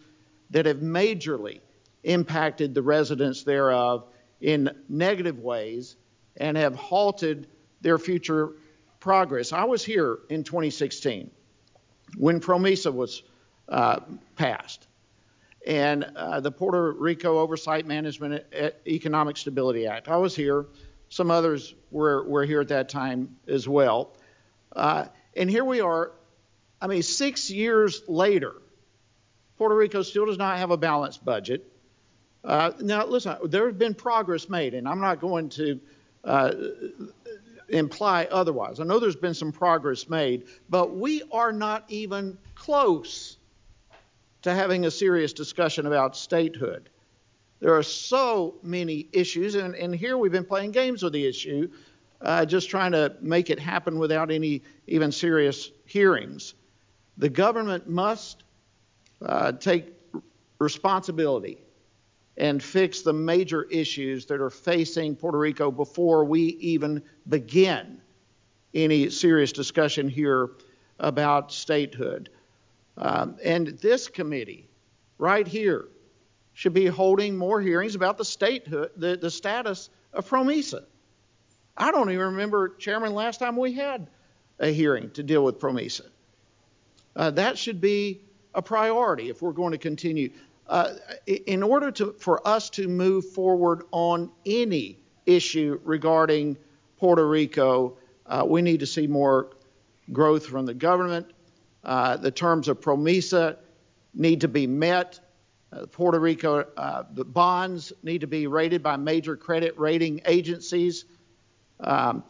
[0.52, 1.62] that have majorly
[2.04, 4.06] impacted the residents thereof
[4.40, 5.96] in negative ways
[6.38, 7.48] and have halted
[7.82, 8.52] their future
[9.00, 9.52] progress.
[9.52, 11.32] I was here in 2016
[12.18, 13.24] when PROMESA was
[13.68, 14.02] uh,
[14.36, 14.86] passed
[15.66, 18.44] and uh, the Puerto Rico Oversight Management
[18.86, 20.08] Economic Stability Act.
[20.08, 20.68] I was here.
[21.10, 24.14] Some others were, were here at that time as well.
[24.76, 26.12] Uh, and here we are
[26.86, 28.54] I mean, six years later,
[29.58, 31.66] Puerto Rico still does not have a balanced budget.
[32.44, 35.80] Uh, now, listen, there has been progress made, and I'm not going to
[36.24, 36.54] uh,
[37.70, 38.80] imply otherwise.
[38.80, 43.38] I know there's been some progress made, but we are not even close
[44.44, 46.92] to having a serious discussion about statehood.
[47.62, 51.68] There are so many issues, and, and here we've been playing games with the issue,
[52.22, 56.54] uh, just trying to make it happen without any even serious hearings.
[57.18, 58.44] The government must
[59.22, 59.94] uh, take
[60.60, 61.60] responsibility
[62.38, 68.02] and fix the major issues that are facing Puerto Rico before we even begin
[68.74, 70.50] any serious discussion here
[71.00, 72.30] about statehood.
[72.98, 74.68] Um, and this committee,
[75.18, 75.86] right here,
[76.54, 80.84] should be holding more hearings about the statehood, the, the status of PROMESA.
[81.78, 84.08] I don't even remember, Chairman, last time we had
[84.60, 86.06] a hearing to deal with PROMESA.
[87.16, 88.22] Uh, that should be
[88.54, 90.32] a priority if we're going to continue.
[90.68, 90.94] Uh,
[91.28, 96.58] in order to, for us to move forward on any issue regarding
[96.98, 99.52] Puerto Rico, uh, we need to see more
[100.12, 101.32] growth from the government.
[101.84, 103.58] Uh, the terms of PROMESA
[104.14, 105.20] need to be met.
[105.72, 111.06] Uh, Puerto Rico uh, the bonds need to be rated by major credit rating agencies.
[111.80, 112.24] Um,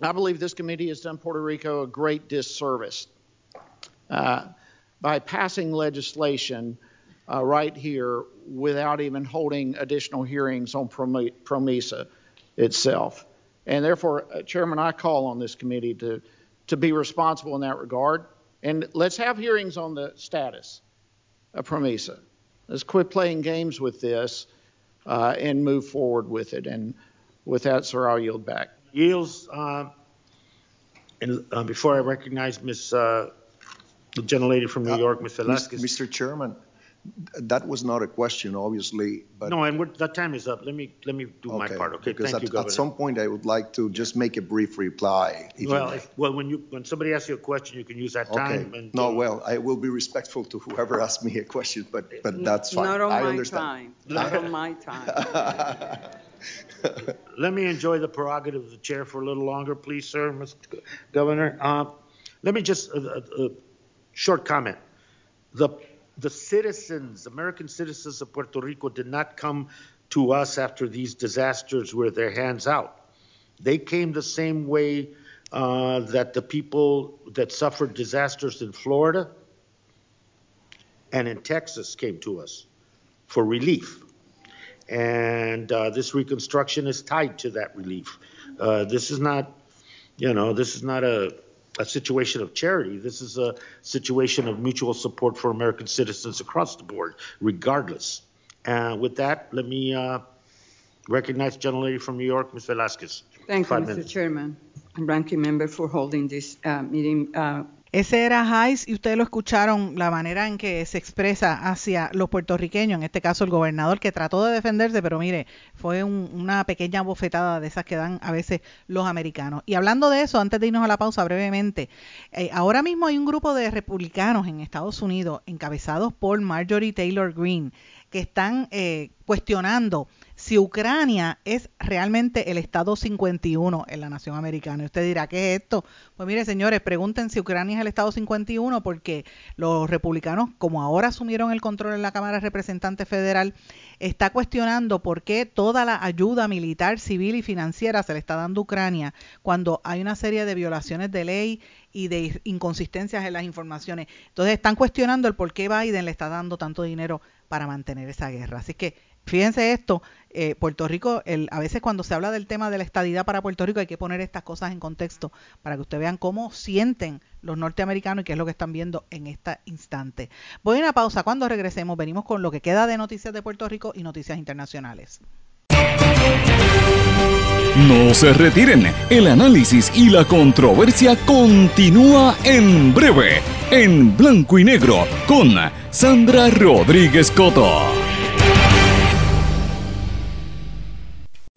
[0.00, 3.08] I believe this committee has done Puerto Rico a great disservice
[4.10, 4.46] uh,
[5.00, 6.76] by passing legislation
[7.30, 12.08] uh, right here without even holding additional hearings on PROMESA
[12.56, 13.24] itself.
[13.66, 16.20] And therefore, uh, Chairman, I call on this committee to,
[16.68, 18.26] to be responsible in that regard.
[18.62, 20.82] And let's have hearings on the status
[21.54, 22.18] of PROMESA.
[22.68, 24.46] Let's quit playing games with this
[25.06, 26.66] uh, and move forward with it.
[26.66, 26.94] And
[27.44, 28.68] with that, sir, I'll yield back.
[28.92, 29.48] Yields.
[29.48, 29.90] Uh,
[31.20, 32.92] and uh, before I recognize Ms.
[34.20, 35.36] The gentlelady from New uh, York, Ms.
[35.36, 35.82] Velasquez.
[35.82, 36.10] Mr.
[36.10, 36.56] Chairman,
[37.38, 39.48] that was not a question, obviously, but.
[39.48, 40.64] No, and we're- that time is up.
[40.64, 42.12] Let me, let me do my part, okay?
[42.12, 44.76] Because Thank you, at, at some point, I would like to just make a brief
[44.76, 45.50] reply.
[45.56, 48.12] if Well, if- well, when you, when somebody asks you a question, you can use
[48.12, 48.66] that time.
[48.68, 52.22] Okay, and- no, well, I will be respectful to whoever asks me a question, but,
[52.22, 52.84] but that's fine.
[52.84, 53.62] Not on I my understand.
[53.62, 56.10] time, not on my time.
[57.38, 60.80] Let me enjoy the prerogative of the chair for a little longer, please, sir, Mr.
[61.12, 61.56] Governor.
[61.60, 61.86] Uh,
[62.42, 63.48] Let me just, uh, uh, uh,
[64.12, 64.78] short comment.
[65.54, 65.70] The
[66.18, 69.68] the citizens, American citizens of Puerto Rico, did not come
[70.10, 73.00] to us after these disasters with their hands out.
[73.60, 75.10] They came the same way
[75.52, 79.30] uh, that the people that suffered disasters in Florida
[81.12, 82.66] and in Texas came to us
[83.26, 84.02] for relief.
[84.88, 88.18] And uh, this reconstruction is tied to that relief.
[88.58, 89.52] Uh, this is not,
[90.16, 91.34] you know, this is not a
[91.80, 92.98] a situation of charity.
[92.98, 98.22] This is a situation of mutual support for American citizens across the board, regardless.
[98.66, 100.18] And with that, let me uh,
[101.08, 102.66] recognize the gentlelady from New York, Ms.
[102.66, 103.22] Velasquez.
[103.46, 103.86] Thank you, Five Mr.
[103.88, 104.12] minutes.
[104.12, 104.56] Chairman
[104.96, 107.34] and ranking member for holding this uh, meeting.
[107.34, 112.08] Uh, Ese era Hayes y ustedes lo escucharon, la manera en que se expresa hacia
[112.12, 116.30] los puertorriqueños, en este caso el gobernador que trató de defenderse, pero mire, fue un-
[116.32, 119.64] una pequeña bofetada de esas que dan a veces los americanos.
[119.66, 121.88] Y hablando de eso, antes de irnos a la pausa brevemente,
[122.30, 127.32] eh, ahora mismo hay un grupo de republicanos en Estados Unidos encabezados por Marjorie Taylor
[127.34, 127.72] Greene
[128.08, 130.06] que están eh, cuestionando
[130.40, 134.82] si Ucrania es realmente el Estado 51 en la nación americana.
[134.82, 135.84] Y usted dirá, ¿qué es esto?
[136.16, 139.26] Pues mire, señores, pregunten si Ucrania es el Estado 51 porque
[139.56, 143.52] los republicanos, como ahora asumieron el control en la Cámara de Representantes Federal,
[143.98, 148.62] está cuestionando por qué toda la ayuda militar, civil y financiera se le está dando
[148.62, 149.12] a Ucrania
[149.42, 151.60] cuando hay una serie de violaciones de ley
[151.92, 154.06] y de inconsistencias en las informaciones.
[154.28, 158.30] Entonces están cuestionando el por qué Biden le está dando tanto dinero para mantener esa
[158.30, 158.60] guerra.
[158.60, 160.02] Así que fíjense esto,
[160.32, 163.66] eh, Puerto Rico, a veces cuando se habla del tema de la estadidad para Puerto
[163.66, 167.58] Rico hay que poner estas cosas en contexto para que ustedes vean cómo sienten los
[167.58, 170.30] norteamericanos y qué es lo que están viendo en este instante.
[170.62, 173.68] Voy a una pausa, cuando regresemos venimos con lo que queda de noticias de Puerto
[173.68, 175.20] Rico y noticias internacionales.
[177.76, 185.06] No se retiren, el análisis y la controversia continúa en breve, en blanco y negro,
[185.26, 185.54] con
[185.90, 188.09] Sandra Rodríguez Coto.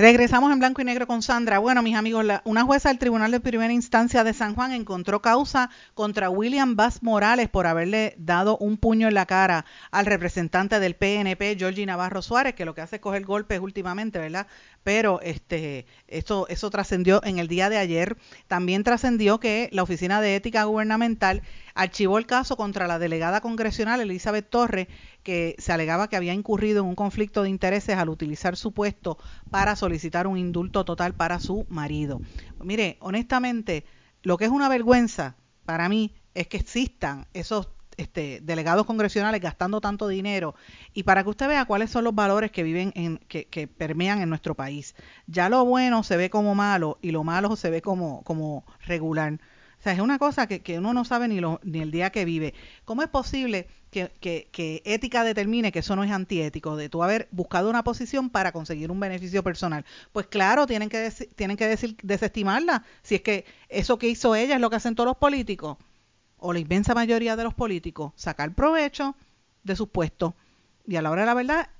[0.00, 1.58] Regresamos en blanco y negro con Sandra.
[1.58, 5.20] Bueno, mis amigos, la- una jueza del Tribunal de Primera Instancia de San Juan encontró
[5.20, 10.80] causa contra William Bass Morales por haberle dado un puño en la cara al representante
[10.80, 14.46] del PNP, Georgie Navarro Suárez, que lo que hace es coger golpes últimamente, ¿verdad?
[14.84, 18.16] Pero este, eso, eso trascendió en el día de ayer.
[18.48, 21.42] También trascendió que la Oficina de Ética Gubernamental
[21.74, 24.88] archivó el caso contra la delegada congresional Elizabeth Torres,
[25.22, 29.18] que se alegaba que había incurrido en un conflicto de intereses al utilizar su puesto
[29.50, 32.20] para solicitar un indulto total para su marido.
[32.62, 33.84] Mire, honestamente,
[34.22, 39.80] lo que es una vergüenza para mí es que existan esos este, delegados congresionales gastando
[39.80, 40.54] tanto dinero
[40.94, 44.22] y para que usted vea cuáles son los valores que viven en que, que permean
[44.22, 44.94] en nuestro país.
[45.26, 49.38] Ya lo bueno se ve como malo y lo malo se ve como como regular.
[49.80, 52.26] O sea, es una cosa que, uno no sabe ni, lo, ni el día que
[52.26, 52.52] vive.
[52.84, 54.12] ¿Cómo es posible que,
[54.84, 58.90] ética determine que eso no es antiético, de tú haber buscado una posición para conseguir
[58.90, 59.86] un beneficio personal?
[60.12, 64.34] Pues claro, tienen que, deci- tienen que decir, desestimarla, si es que eso que hizo
[64.34, 65.78] ella es lo que hacen todos los políticos,
[66.36, 69.16] o la inmensa mayoría de los políticos, sacar provecho
[69.64, 70.34] de sus puestos.
[70.86, 71.70] Y a la hora de la verdad,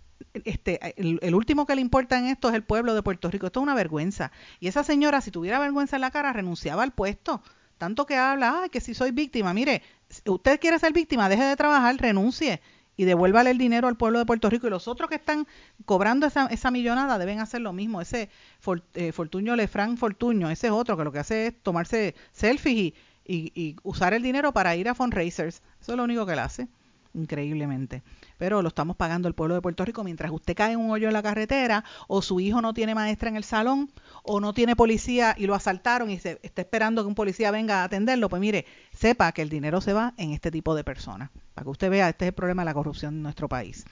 [0.45, 3.47] este, el, el último que le importa en esto es el pueblo de Puerto Rico.
[3.47, 4.33] Esto es una vergüenza.
[4.59, 7.43] Y esa señora, si tuviera vergüenza en la cara, renunciaba al puesto.
[7.81, 9.55] Tanto que habla, ay, que si soy víctima.
[9.55, 9.81] Mire,
[10.27, 12.61] usted quiere ser víctima, deje de trabajar, renuncie
[12.95, 14.67] y devuélvale el dinero al pueblo de Puerto Rico.
[14.67, 15.47] Y los otros que están
[15.87, 18.03] cobrando esa, esa millonada deben hacer lo mismo.
[18.03, 18.29] Ese
[18.59, 22.93] For- eh, Fortuño Lefranc Fortuño, ese es otro que lo que hace es tomarse selfies
[23.25, 25.63] y usar el dinero para ir a fundraisers.
[25.81, 26.69] Eso es lo único que él hace,
[27.15, 28.03] increíblemente.
[28.39, 31.09] Pero lo estamos pagando el pueblo de Puerto Rico mientras usted cae en un hoyo
[31.09, 33.91] en la carretera o su hijo no tiene maestra en el salón
[34.23, 37.81] o no tiene policía y lo asaltaron y se está esperando que un policía venga
[37.81, 38.29] a atenderlo.
[38.29, 41.31] Pues mire, sepa que el dinero se va en este tipo de personas.
[41.55, 43.85] Para que usted vea, este es el problema de la corrupción en nuestro país.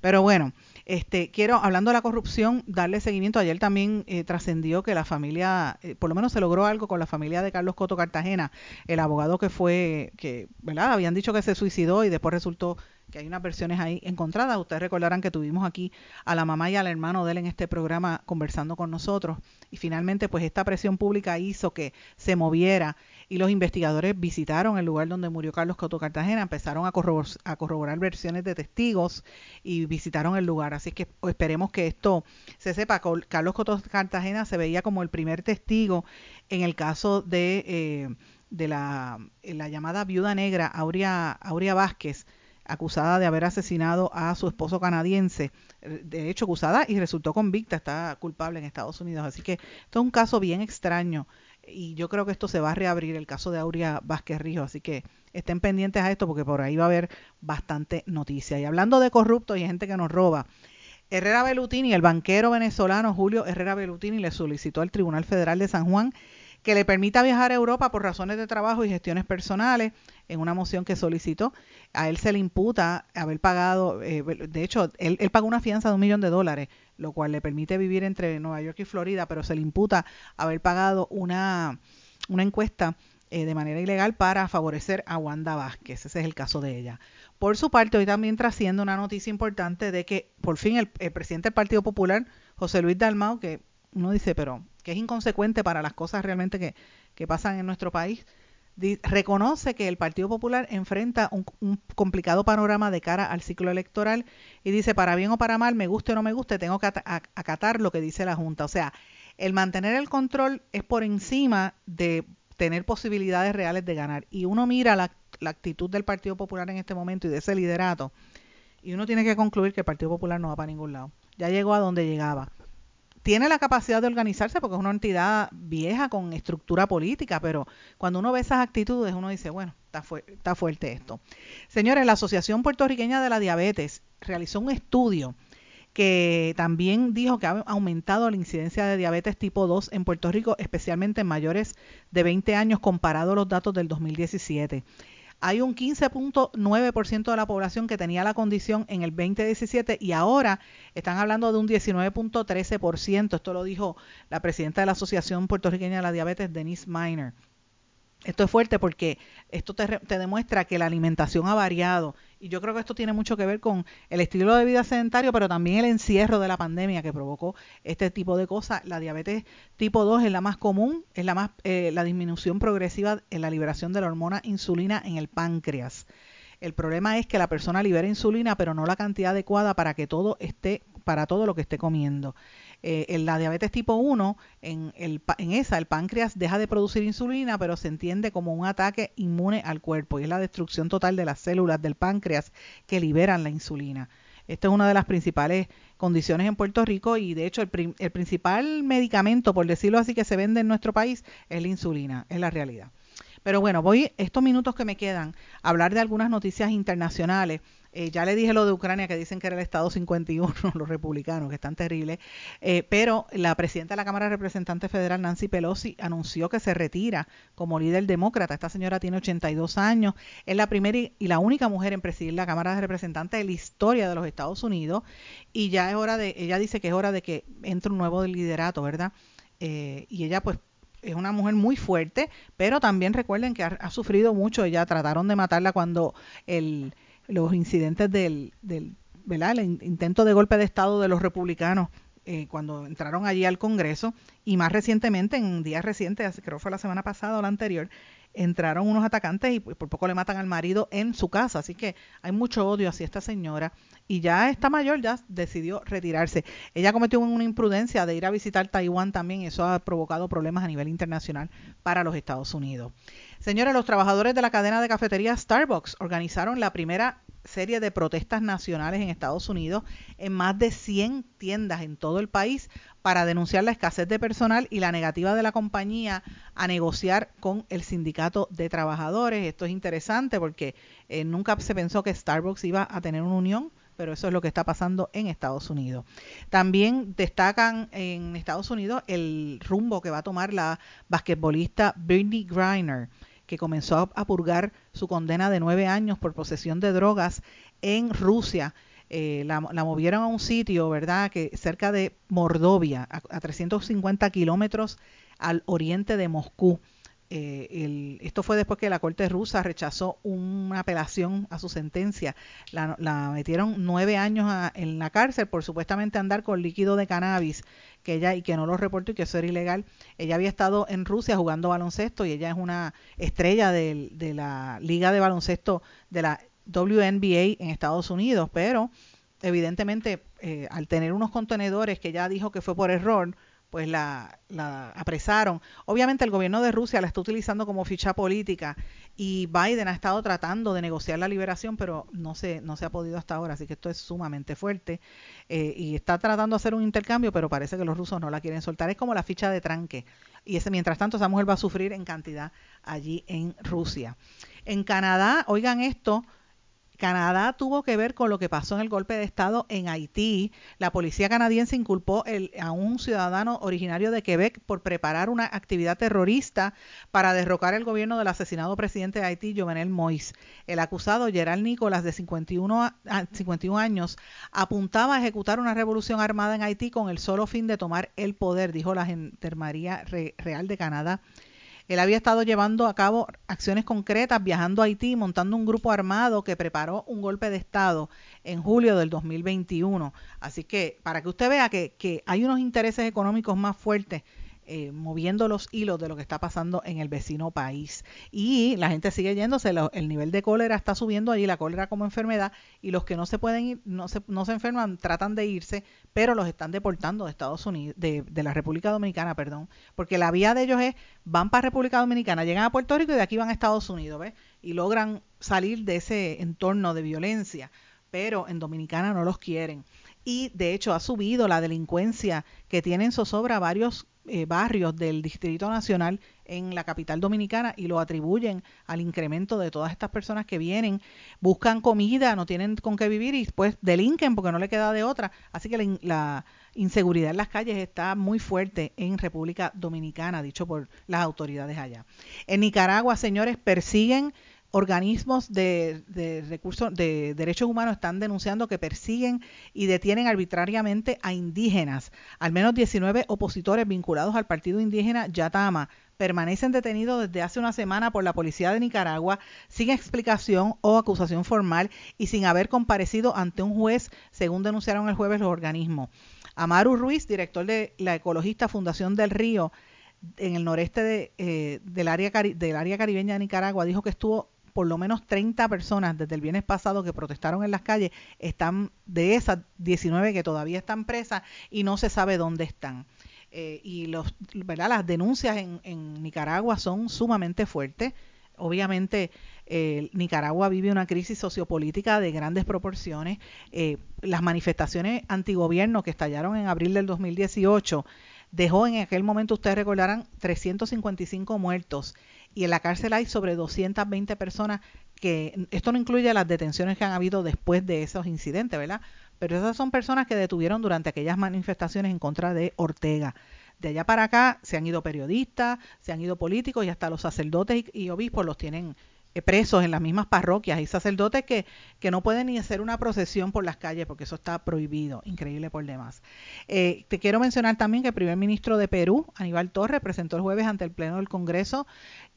[0.00, 0.52] Pero bueno,
[0.88, 3.38] este, quiero, hablando de la corrupción, darle seguimiento.
[3.38, 6.98] Ayer también eh, trascendió que la familia, eh, por lo menos se logró algo con
[6.98, 8.52] la familia de Carlos Coto Cartagena,
[8.86, 10.94] el abogado que fue, que, ¿verdad?
[10.94, 12.78] Habían dicho que se suicidó y después resultó
[13.10, 14.56] que hay unas versiones ahí encontradas.
[14.56, 15.92] Ustedes recordarán que tuvimos aquí
[16.24, 19.38] a la mamá y al hermano de él en este programa conversando con nosotros.
[19.70, 22.96] Y finalmente, pues esta presión pública hizo que se moviera
[23.28, 27.56] y los investigadores visitaron el lugar donde murió Carlos Coto Cartagena, empezaron a corroborar, a
[27.56, 29.24] corroborar versiones de testigos
[29.62, 30.72] y visitaron el lugar.
[30.72, 32.24] Así que esperemos que esto
[32.56, 33.00] se sepa.
[33.28, 36.04] Carlos Coto Cartagena se veía como el primer testigo
[36.48, 38.14] en el caso de, eh,
[38.50, 42.26] de la, la llamada viuda negra Aurea, Aurea Vázquez,
[42.64, 48.16] acusada de haber asesinado a su esposo canadiense, de hecho acusada y resultó convicta, está
[48.20, 49.26] culpable en Estados Unidos.
[49.26, 51.26] Así que esto es un caso bien extraño
[51.70, 54.62] y yo creo que esto se va a reabrir, el caso de Aurea Vázquez Rijo,
[54.62, 57.08] así que estén pendientes a esto porque por ahí va a haber
[57.40, 58.58] bastante noticia.
[58.58, 60.46] Y hablando de corruptos y gente que nos roba,
[61.10, 65.86] Herrera Belutini, el banquero venezolano Julio Herrera Belutini, le solicitó al Tribunal Federal de San
[65.86, 66.12] Juan
[66.62, 69.92] que le permita viajar a Europa por razones de trabajo y gestiones personales
[70.28, 71.52] en una moción que solicitó.
[71.92, 75.88] A él se le imputa haber pagado, eh, de hecho, él, él pagó una fianza
[75.88, 79.26] de un millón de dólares, lo cual le permite vivir entre Nueva York y Florida,
[79.26, 80.04] pero se le imputa
[80.36, 81.78] haber pagado una,
[82.28, 82.96] una encuesta
[83.30, 86.06] eh, de manera ilegal para favorecer a Wanda Vázquez.
[86.06, 86.98] Ese es el caso de ella.
[87.38, 91.12] Por su parte, hoy también trasciende una noticia importante de que por fin el, el
[91.12, 93.60] presidente del Partido Popular, José Luis Dalmau, que
[93.92, 96.74] uno dice, pero que es inconsecuente para las cosas realmente que,
[97.14, 98.24] que pasan en nuestro país,
[99.02, 104.24] reconoce que el Partido Popular enfrenta un, un complicado panorama de cara al ciclo electoral
[104.64, 106.86] y dice, para bien o para mal, me guste o no me guste, tengo que
[106.86, 108.64] acatar lo que dice la Junta.
[108.64, 108.94] O sea,
[109.36, 112.24] el mantener el control es por encima de
[112.56, 114.26] tener posibilidades reales de ganar.
[114.30, 117.54] Y uno mira la, la actitud del Partido Popular en este momento y de ese
[117.54, 118.10] liderato,
[118.82, 121.12] y uno tiene que concluir que el Partido Popular no va para ningún lado.
[121.36, 122.52] Ya llegó a donde llegaba.
[123.28, 127.66] Tiene la capacidad de organizarse porque es una entidad vieja con estructura política, pero
[127.98, 131.20] cuando uno ve esas actitudes, uno dice, bueno, está, fu- está fuerte esto.
[131.68, 135.34] Señores, la Asociación Puertorriqueña de la Diabetes realizó un estudio
[135.92, 140.56] que también dijo que ha aumentado la incidencia de diabetes tipo 2 en Puerto Rico,
[140.58, 141.74] especialmente en mayores
[142.10, 144.84] de 20 años, comparado a los datos del 2017.
[145.40, 150.58] Hay un 15.9% de la población que tenía la condición en el 2017 y ahora
[150.94, 153.36] están hablando de un 19.13%.
[153.36, 153.96] Esto lo dijo
[154.30, 157.34] la presidenta de la Asociación Puertorriqueña de la Diabetes, Denise Miner.
[158.24, 162.60] Esto es fuerte porque esto te, te, demuestra que la alimentación ha variado y yo
[162.60, 165.78] creo que esto tiene mucho que ver con el estilo de vida sedentario, pero también
[165.78, 167.54] el encierro de la pandemia que provocó
[167.84, 168.84] este tipo de cosas.
[168.84, 169.44] La diabetes
[169.76, 173.50] tipo 2 es la más común, es la más eh, la disminución progresiva en la
[173.50, 176.06] liberación de la hormona insulina en el páncreas.
[176.60, 180.08] El problema es que la persona libera insulina, pero no la cantidad adecuada para que
[180.08, 182.34] todo esté para todo lo que esté comiendo.
[182.84, 187.02] Eh, en la diabetes tipo 1, en, el, en esa el páncreas deja de producir
[187.02, 191.16] insulina, pero se entiende como un ataque inmune al cuerpo y es la destrucción total
[191.16, 192.52] de las células del páncreas
[192.86, 194.08] que liberan la insulina.
[194.46, 195.66] Esta es una de las principales
[195.96, 200.24] condiciones en Puerto Rico y de hecho el, el principal medicamento, por decirlo así, que
[200.24, 202.92] se vende en nuestro país es la insulina, es la realidad.
[203.42, 207.60] Pero bueno, voy estos minutos que me quedan a hablar de algunas noticias internacionales
[207.92, 210.88] eh, ya le dije lo de Ucrania, que dicen que era el Estado 51, los
[210.88, 212.18] republicanos, que están terribles.
[212.60, 216.74] Eh, pero la presidenta de la Cámara de Representantes Federal, Nancy Pelosi, anunció que se
[216.74, 218.54] retira como líder demócrata.
[218.54, 220.14] Esta señora tiene 82 años.
[220.46, 223.52] Es la primera y, la única mujer en presidir la Cámara de Representantes de la
[223.52, 225.02] historia de los Estados Unidos.
[225.52, 228.24] Y ya es hora de, ella dice que es hora de que entre un nuevo
[228.24, 229.12] liderato, ¿verdad?
[229.60, 230.58] Eh, y ella, pues,
[231.02, 234.64] es una mujer muy fuerte, pero también recuerden que ha, sufrido mucho.
[234.64, 236.14] Ella trataron de matarla cuando
[236.46, 236.94] el
[237.28, 238.96] los incidentes del, del
[239.26, 239.52] ¿verdad?
[239.58, 241.88] el intento de golpe de Estado de los republicanos
[242.30, 244.12] eh, cuando entraron allí al Congreso
[244.44, 247.88] y más recientemente, en días recientes, creo que fue la semana pasada o la anterior,
[248.34, 251.58] entraron unos atacantes y por poco le matan al marido en su casa.
[251.58, 253.72] Así que hay mucho odio hacia esta señora
[254.06, 256.44] y ya esta mayor ya decidió retirarse.
[256.74, 260.64] Ella cometió una imprudencia de ir a visitar Taiwán también y eso ha provocado problemas
[260.64, 261.50] a nivel internacional
[261.82, 262.92] para los Estados Unidos.
[263.38, 268.42] Señores, los trabajadores de la cadena de cafetería Starbucks organizaron la primera serie de protestas
[268.42, 269.82] nacionales en Estados Unidos
[270.18, 272.70] en más de 100 tiendas en todo el país
[273.02, 276.22] para denunciar la escasez de personal y la negativa de la compañía
[276.54, 279.46] a negociar con el sindicato de trabajadores.
[279.46, 280.74] Esto es interesante porque
[281.08, 284.40] eh, nunca se pensó que Starbucks iba a tener una unión pero eso es lo
[284.40, 286.04] que está pasando en Estados Unidos.
[286.50, 290.78] También destacan en Estados Unidos el rumbo que va a tomar la
[291.08, 293.08] basquetbolista Bernie Griner
[293.48, 297.42] que comenzó a purgar su condena de nueve años por posesión de drogas
[297.82, 298.74] en Rusia.
[299.08, 304.98] Eh, la, movieron a un sitio, ¿verdad?, que cerca de Mordovia, a, a 350 kilómetros
[305.38, 306.78] al oriente de Moscú.
[307.30, 312.34] Eh, el, esto fue después que la Corte rusa rechazó una apelación a su sentencia.
[312.72, 317.06] La, la metieron nueve años a, en la cárcel por supuestamente andar con líquido de
[317.06, 317.62] cannabis
[318.02, 319.84] que ella y que no lo reportó y que eso era ilegal.
[320.16, 325.12] Ella había estado en Rusia jugando baloncesto y ella es una estrella de, la liga
[325.12, 328.90] de baloncesto de la WNBA en Estados Unidos, pero
[329.42, 333.36] evidentemente eh, al tener unos contenedores que ella dijo que fue por error,
[333.70, 335.60] pues la, la, apresaron.
[335.84, 338.76] Obviamente el gobierno de Rusia la está utilizando como ficha política
[339.16, 342.90] y Biden ha estado tratando de negociar la liberación, pero no se, no se ha
[342.90, 345.00] podido hasta ahora, así que esto es sumamente fuerte.
[345.48, 348.40] Eh, y está tratando de hacer un intercambio, pero parece que los rusos no la
[348.40, 348.90] quieren soltar.
[348.90, 350.06] Es como la ficha de tranque.
[350.44, 352.52] Y ese, mientras tanto, esa mujer va a sufrir en cantidad
[352.82, 354.16] allí en Rusia.
[354.64, 356.24] En Canadá, oigan esto,
[356.98, 360.52] Canadá tuvo que ver con lo que pasó en el golpe de Estado en Haití.
[360.78, 365.96] La policía canadiense inculpó el, a un ciudadano originario de Quebec por preparar una actividad
[365.96, 366.74] terrorista
[367.12, 370.34] para derrocar el gobierno del asesinado presidente de Haití, Jovenel Moïse.
[370.66, 372.92] El acusado, Gerald Nicolas, de 51,
[373.30, 374.18] 51 años,
[374.50, 378.34] apuntaba a ejecutar una revolución armada en Haití con el solo fin de tomar el
[378.34, 380.04] poder, dijo la Gendarmería
[380.36, 381.20] Real de Canadá
[381.88, 386.44] él había estado llevando a cabo acciones concretas, viajando a Haití, montando un grupo armado
[386.44, 388.10] que preparó un golpe de Estado
[388.44, 390.12] en julio del 2021.
[390.38, 394.22] Así que para que usted vea que, que hay unos intereses económicos más fuertes
[394.70, 398.04] eh, moviendo los hilos de lo que está pasando en el vecino país.
[398.30, 402.04] Y la gente sigue yéndose, el nivel de cólera está subiendo allí, la cólera como
[402.04, 402.52] enfermedad,
[402.82, 405.84] y los que no se pueden ir, no se, no se enferman, tratan de irse,
[406.12, 410.52] pero los están deportando de Estados Unidos, de, la República Dominicana, perdón, porque la vía
[410.52, 410.94] de ellos es,
[411.24, 414.20] van para República Dominicana, llegan a Puerto Rico y de aquí van a Estados Unidos,
[414.20, 414.34] ¿ves?
[414.60, 417.70] Y logran salir de ese entorno de violencia,
[418.10, 419.84] pero en Dominicana no los quieren.
[420.24, 425.68] Y de hecho ha subido la delincuencia que tienen zozobra varios eh, barrios del Distrito
[425.68, 430.58] Nacional en la capital dominicana y lo atribuyen al incremento de todas estas personas que
[430.58, 431.00] vienen,
[431.40, 435.04] buscan comida, no tienen con qué vivir y después delinquen porque no le queda de
[435.04, 435.30] otra.
[435.52, 440.66] Así que la, la inseguridad en las calles está muy fuerte en República Dominicana, dicho
[440.66, 442.04] por las autoridades allá.
[442.46, 444.32] En Nicaragua, señores, persiguen
[444.70, 449.42] organismos de, recursos de derechos humanos están denunciando que persiguen
[449.72, 452.12] y detienen arbitrariamente a indígenas.
[452.38, 455.88] Al menos 19 opositores vinculados al partido indígena Yatama
[456.18, 459.38] permanecen detenidos desde hace una semana por la policía de Nicaragua
[459.68, 465.14] sin explicación o acusación formal y sin haber comparecido ante un juez, según denunciaron el
[465.14, 466.10] jueves los organismos.
[466.56, 469.72] Amaru Ruiz, director de la ecologista Fundación del Río
[470.36, 474.50] en el noreste de, eh, del, área del área caribeña de Nicaragua, dijo que estuvo
[474.72, 478.90] por lo menos 30 personas desde el viernes pasado que protestaron en las calles, están
[479.06, 483.06] de esas 19 que todavía están presas y no se sabe dónde están.
[483.50, 484.88] Eh, y los, ¿verdad?
[484.88, 488.12] las denuncias en, Nicaragua son sumamente fuertes.
[488.56, 489.30] Obviamente
[489.66, 493.38] eh, Nicaragua vive una crisis sociopolítica de grandes proporciones.
[493.72, 498.04] Eh, las manifestaciones antigobierno que estallaron en abril del 2018
[498.50, 502.14] dejó en aquel momento, ustedes recordarán, 355 muertos
[502.54, 504.80] y en la cárcel hay sobre 220 personas
[505.14, 509.00] que esto no incluye las detenciones que han habido después de esos incidentes, ¿verdad?
[509.38, 513.34] Pero esas son personas que detuvieron durante aquellas manifestaciones en contra de Ortega.
[513.78, 517.20] De allá para acá se han ido periodistas, se han ido políticos y hasta los
[517.20, 518.96] sacerdotes y, y obispos los tienen
[519.44, 520.78] presos en las mismas parroquias.
[520.78, 521.64] Hay sacerdotes que,
[522.00, 525.70] que no pueden ni hacer una procesión por las calles porque eso está prohibido, increíble
[525.70, 526.22] por demás.
[526.66, 530.42] Eh, te quiero mencionar también que el primer ministro de Perú, Aníbal Torres, presentó el
[530.42, 531.86] jueves ante el Pleno del Congreso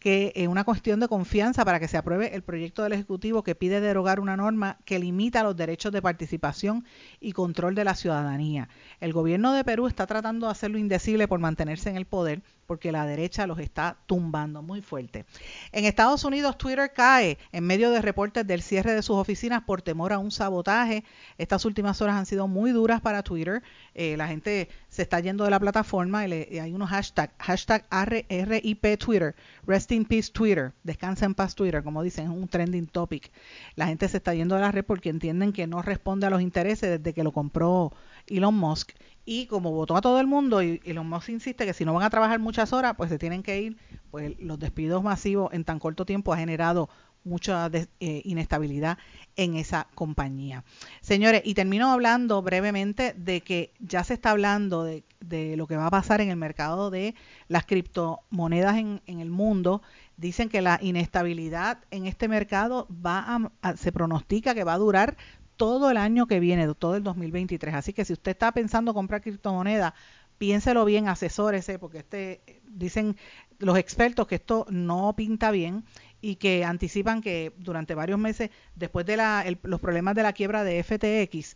[0.01, 3.53] que es una cuestión de confianza para que se apruebe el proyecto del Ejecutivo que
[3.53, 6.85] pide derogar una norma que limita los derechos de participación
[7.19, 8.67] y control de la ciudadanía.
[8.99, 12.91] El gobierno de Perú está tratando de hacerlo indecible por mantenerse en el poder porque
[12.91, 15.25] la derecha los está tumbando muy fuerte.
[15.71, 19.81] En Estados Unidos, Twitter cae en medio de reportes del cierre de sus oficinas por
[19.81, 21.03] temor a un sabotaje.
[21.37, 23.63] Estas últimas horas han sido muy duras para Twitter.
[23.93, 27.85] Eh, la gente se está yendo de la plataforma y, le, hay unos hashtags, hashtag
[27.89, 29.35] RIP Twitter,
[29.65, 33.31] Rest in Peace Twitter, descansa en paz Twitter, como dicen, es un trending topic.
[33.75, 36.41] La gente se está yendo de la red porque entienden que no responde a los
[36.41, 37.93] intereses desde que lo compró
[38.27, 38.91] Elon Musk
[39.25, 42.03] y como votó a todo el mundo y Elon Musk insiste que si no van
[42.03, 43.77] a trabajar muchas horas, pues se tienen que ir,
[44.09, 46.89] pues los despidos masivos en tan corto tiempo ha generado
[47.23, 47.69] mucha
[47.99, 48.97] eh, inestabilidad
[49.35, 50.63] en esa compañía.
[51.01, 55.77] Señores, y termino hablando brevemente de que ya se está hablando de, de lo que
[55.77, 57.15] va a pasar en el mercado de
[57.47, 59.81] las criptomonedas en, el mundo.
[60.17, 65.17] Dicen que la inestabilidad en este mercado va a, se pronostica que va a durar
[65.61, 67.75] todo el año que viene, todo el 2023.
[67.75, 69.93] Así que si usted está pensando comprar criptomonedas,
[70.39, 73.15] piénselo bien, asesórese, porque este dicen
[73.59, 75.85] los expertos que esto no pinta bien
[76.19, 80.33] y que anticipan que durante varios meses después de la, el, los problemas de la
[80.33, 81.55] quiebra de FTX,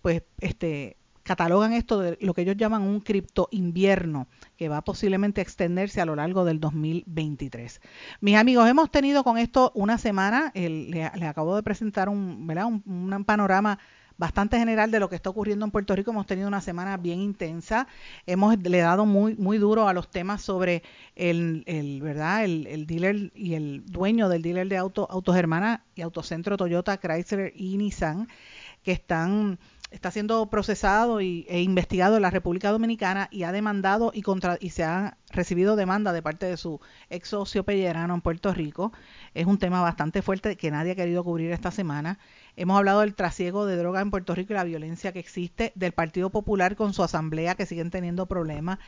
[0.00, 0.96] pues este
[1.26, 6.00] catalogan esto de lo que ellos llaman un cripto invierno que va posiblemente a extenderse
[6.00, 7.80] a lo largo del 2023.
[8.20, 12.66] Mis amigos, hemos tenido con esto una semana, el, le, acabo de presentar un, ¿verdad?
[12.66, 13.78] un, panorama
[14.18, 16.12] bastante general de lo que está ocurriendo en Puerto Rico.
[16.12, 17.88] Hemos tenido una semana bien intensa.
[18.24, 20.84] Hemos le dado muy muy duro a los temas sobre
[21.16, 25.84] el, el verdad el, el, dealer y el dueño del dealer de auto Autos Hermana
[25.96, 28.28] y Autocentro Toyota, Chrysler y Nissan
[28.86, 29.58] que están
[29.90, 34.58] está siendo procesado y, e investigado en la República Dominicana y ha demandado y contra
[34.60, 36.80] y se ha recibido demanda de parte de su
[37.10, 38.92] ex socio Pellerano en Puerto Rico.
[39.34, 42.18] Es un tema bastante fuerte que nadie ha querido cubrir esta semana.
[42.58, 45.92] Hemos hablado del trasiego de droga en Puerto Rico y la violencia que existe, del
[45.92, 48.78] Partido Popular con su asamblea que siguen teniendo problemas,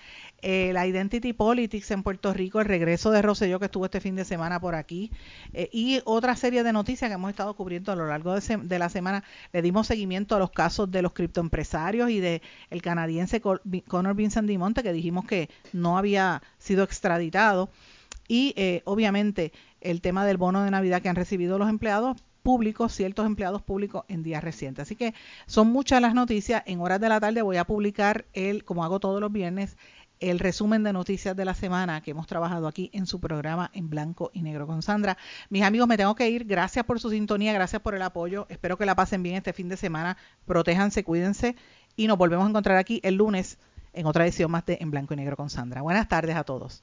[0.40, 4.16] eh, la identity politics en Puerto Rico, el regreso de Rosselló que estuvo este fin
[4.16, 5.12] de semana por aquí.
[5.52, 8.88] Eh, y otra serie de noticias que hemos estado cubriendo a lo largo de, la
[8.88, 9.22] semana.
[9.52, 12.40] Le dimos seguimiento a los casos de los criptoempresarios y de
[12.70, 17.68] el canadiense Conor Vincent Dimonte que dijimos que no había sido extraditado.
[18.28, 19.52] Y eh, obviamente
[19.82, 22.16] el tema del bono de Navidad que han recibido los empleados
[22.48, 24.84] públicos, ciertos empleados públicos en días recientes.
[24.84, 25.12] Así que
[25.44, 26.62] son muchas las noticias.
[26.64, 29.76] En horas de la tarde voy a publicar el, como hago todos los viernes,
[30.18, 33.90] el resumen de noticias de la semana que hemos trabajado aquí en su programa en
[33.90, 35.18] blanco y negro con Sandra.
[35.50, 36.46] Mis amigos, me tengo que ir.
[36.46, 38.46] Gracias por su sintonía, gracias por el apoyo.
[38.48, 40.16] Espero que la pasen bien este fin de semana.
[40.46, 41.54] Protéjanse, cuídense
[41.96, 43.58] y nos volvemos a encontrar aquí el lunes
[43.92, 45.82] en otra edición más de En blanco y negro con Sandra.
[45.82, 46.82] Buenas tardes a todos.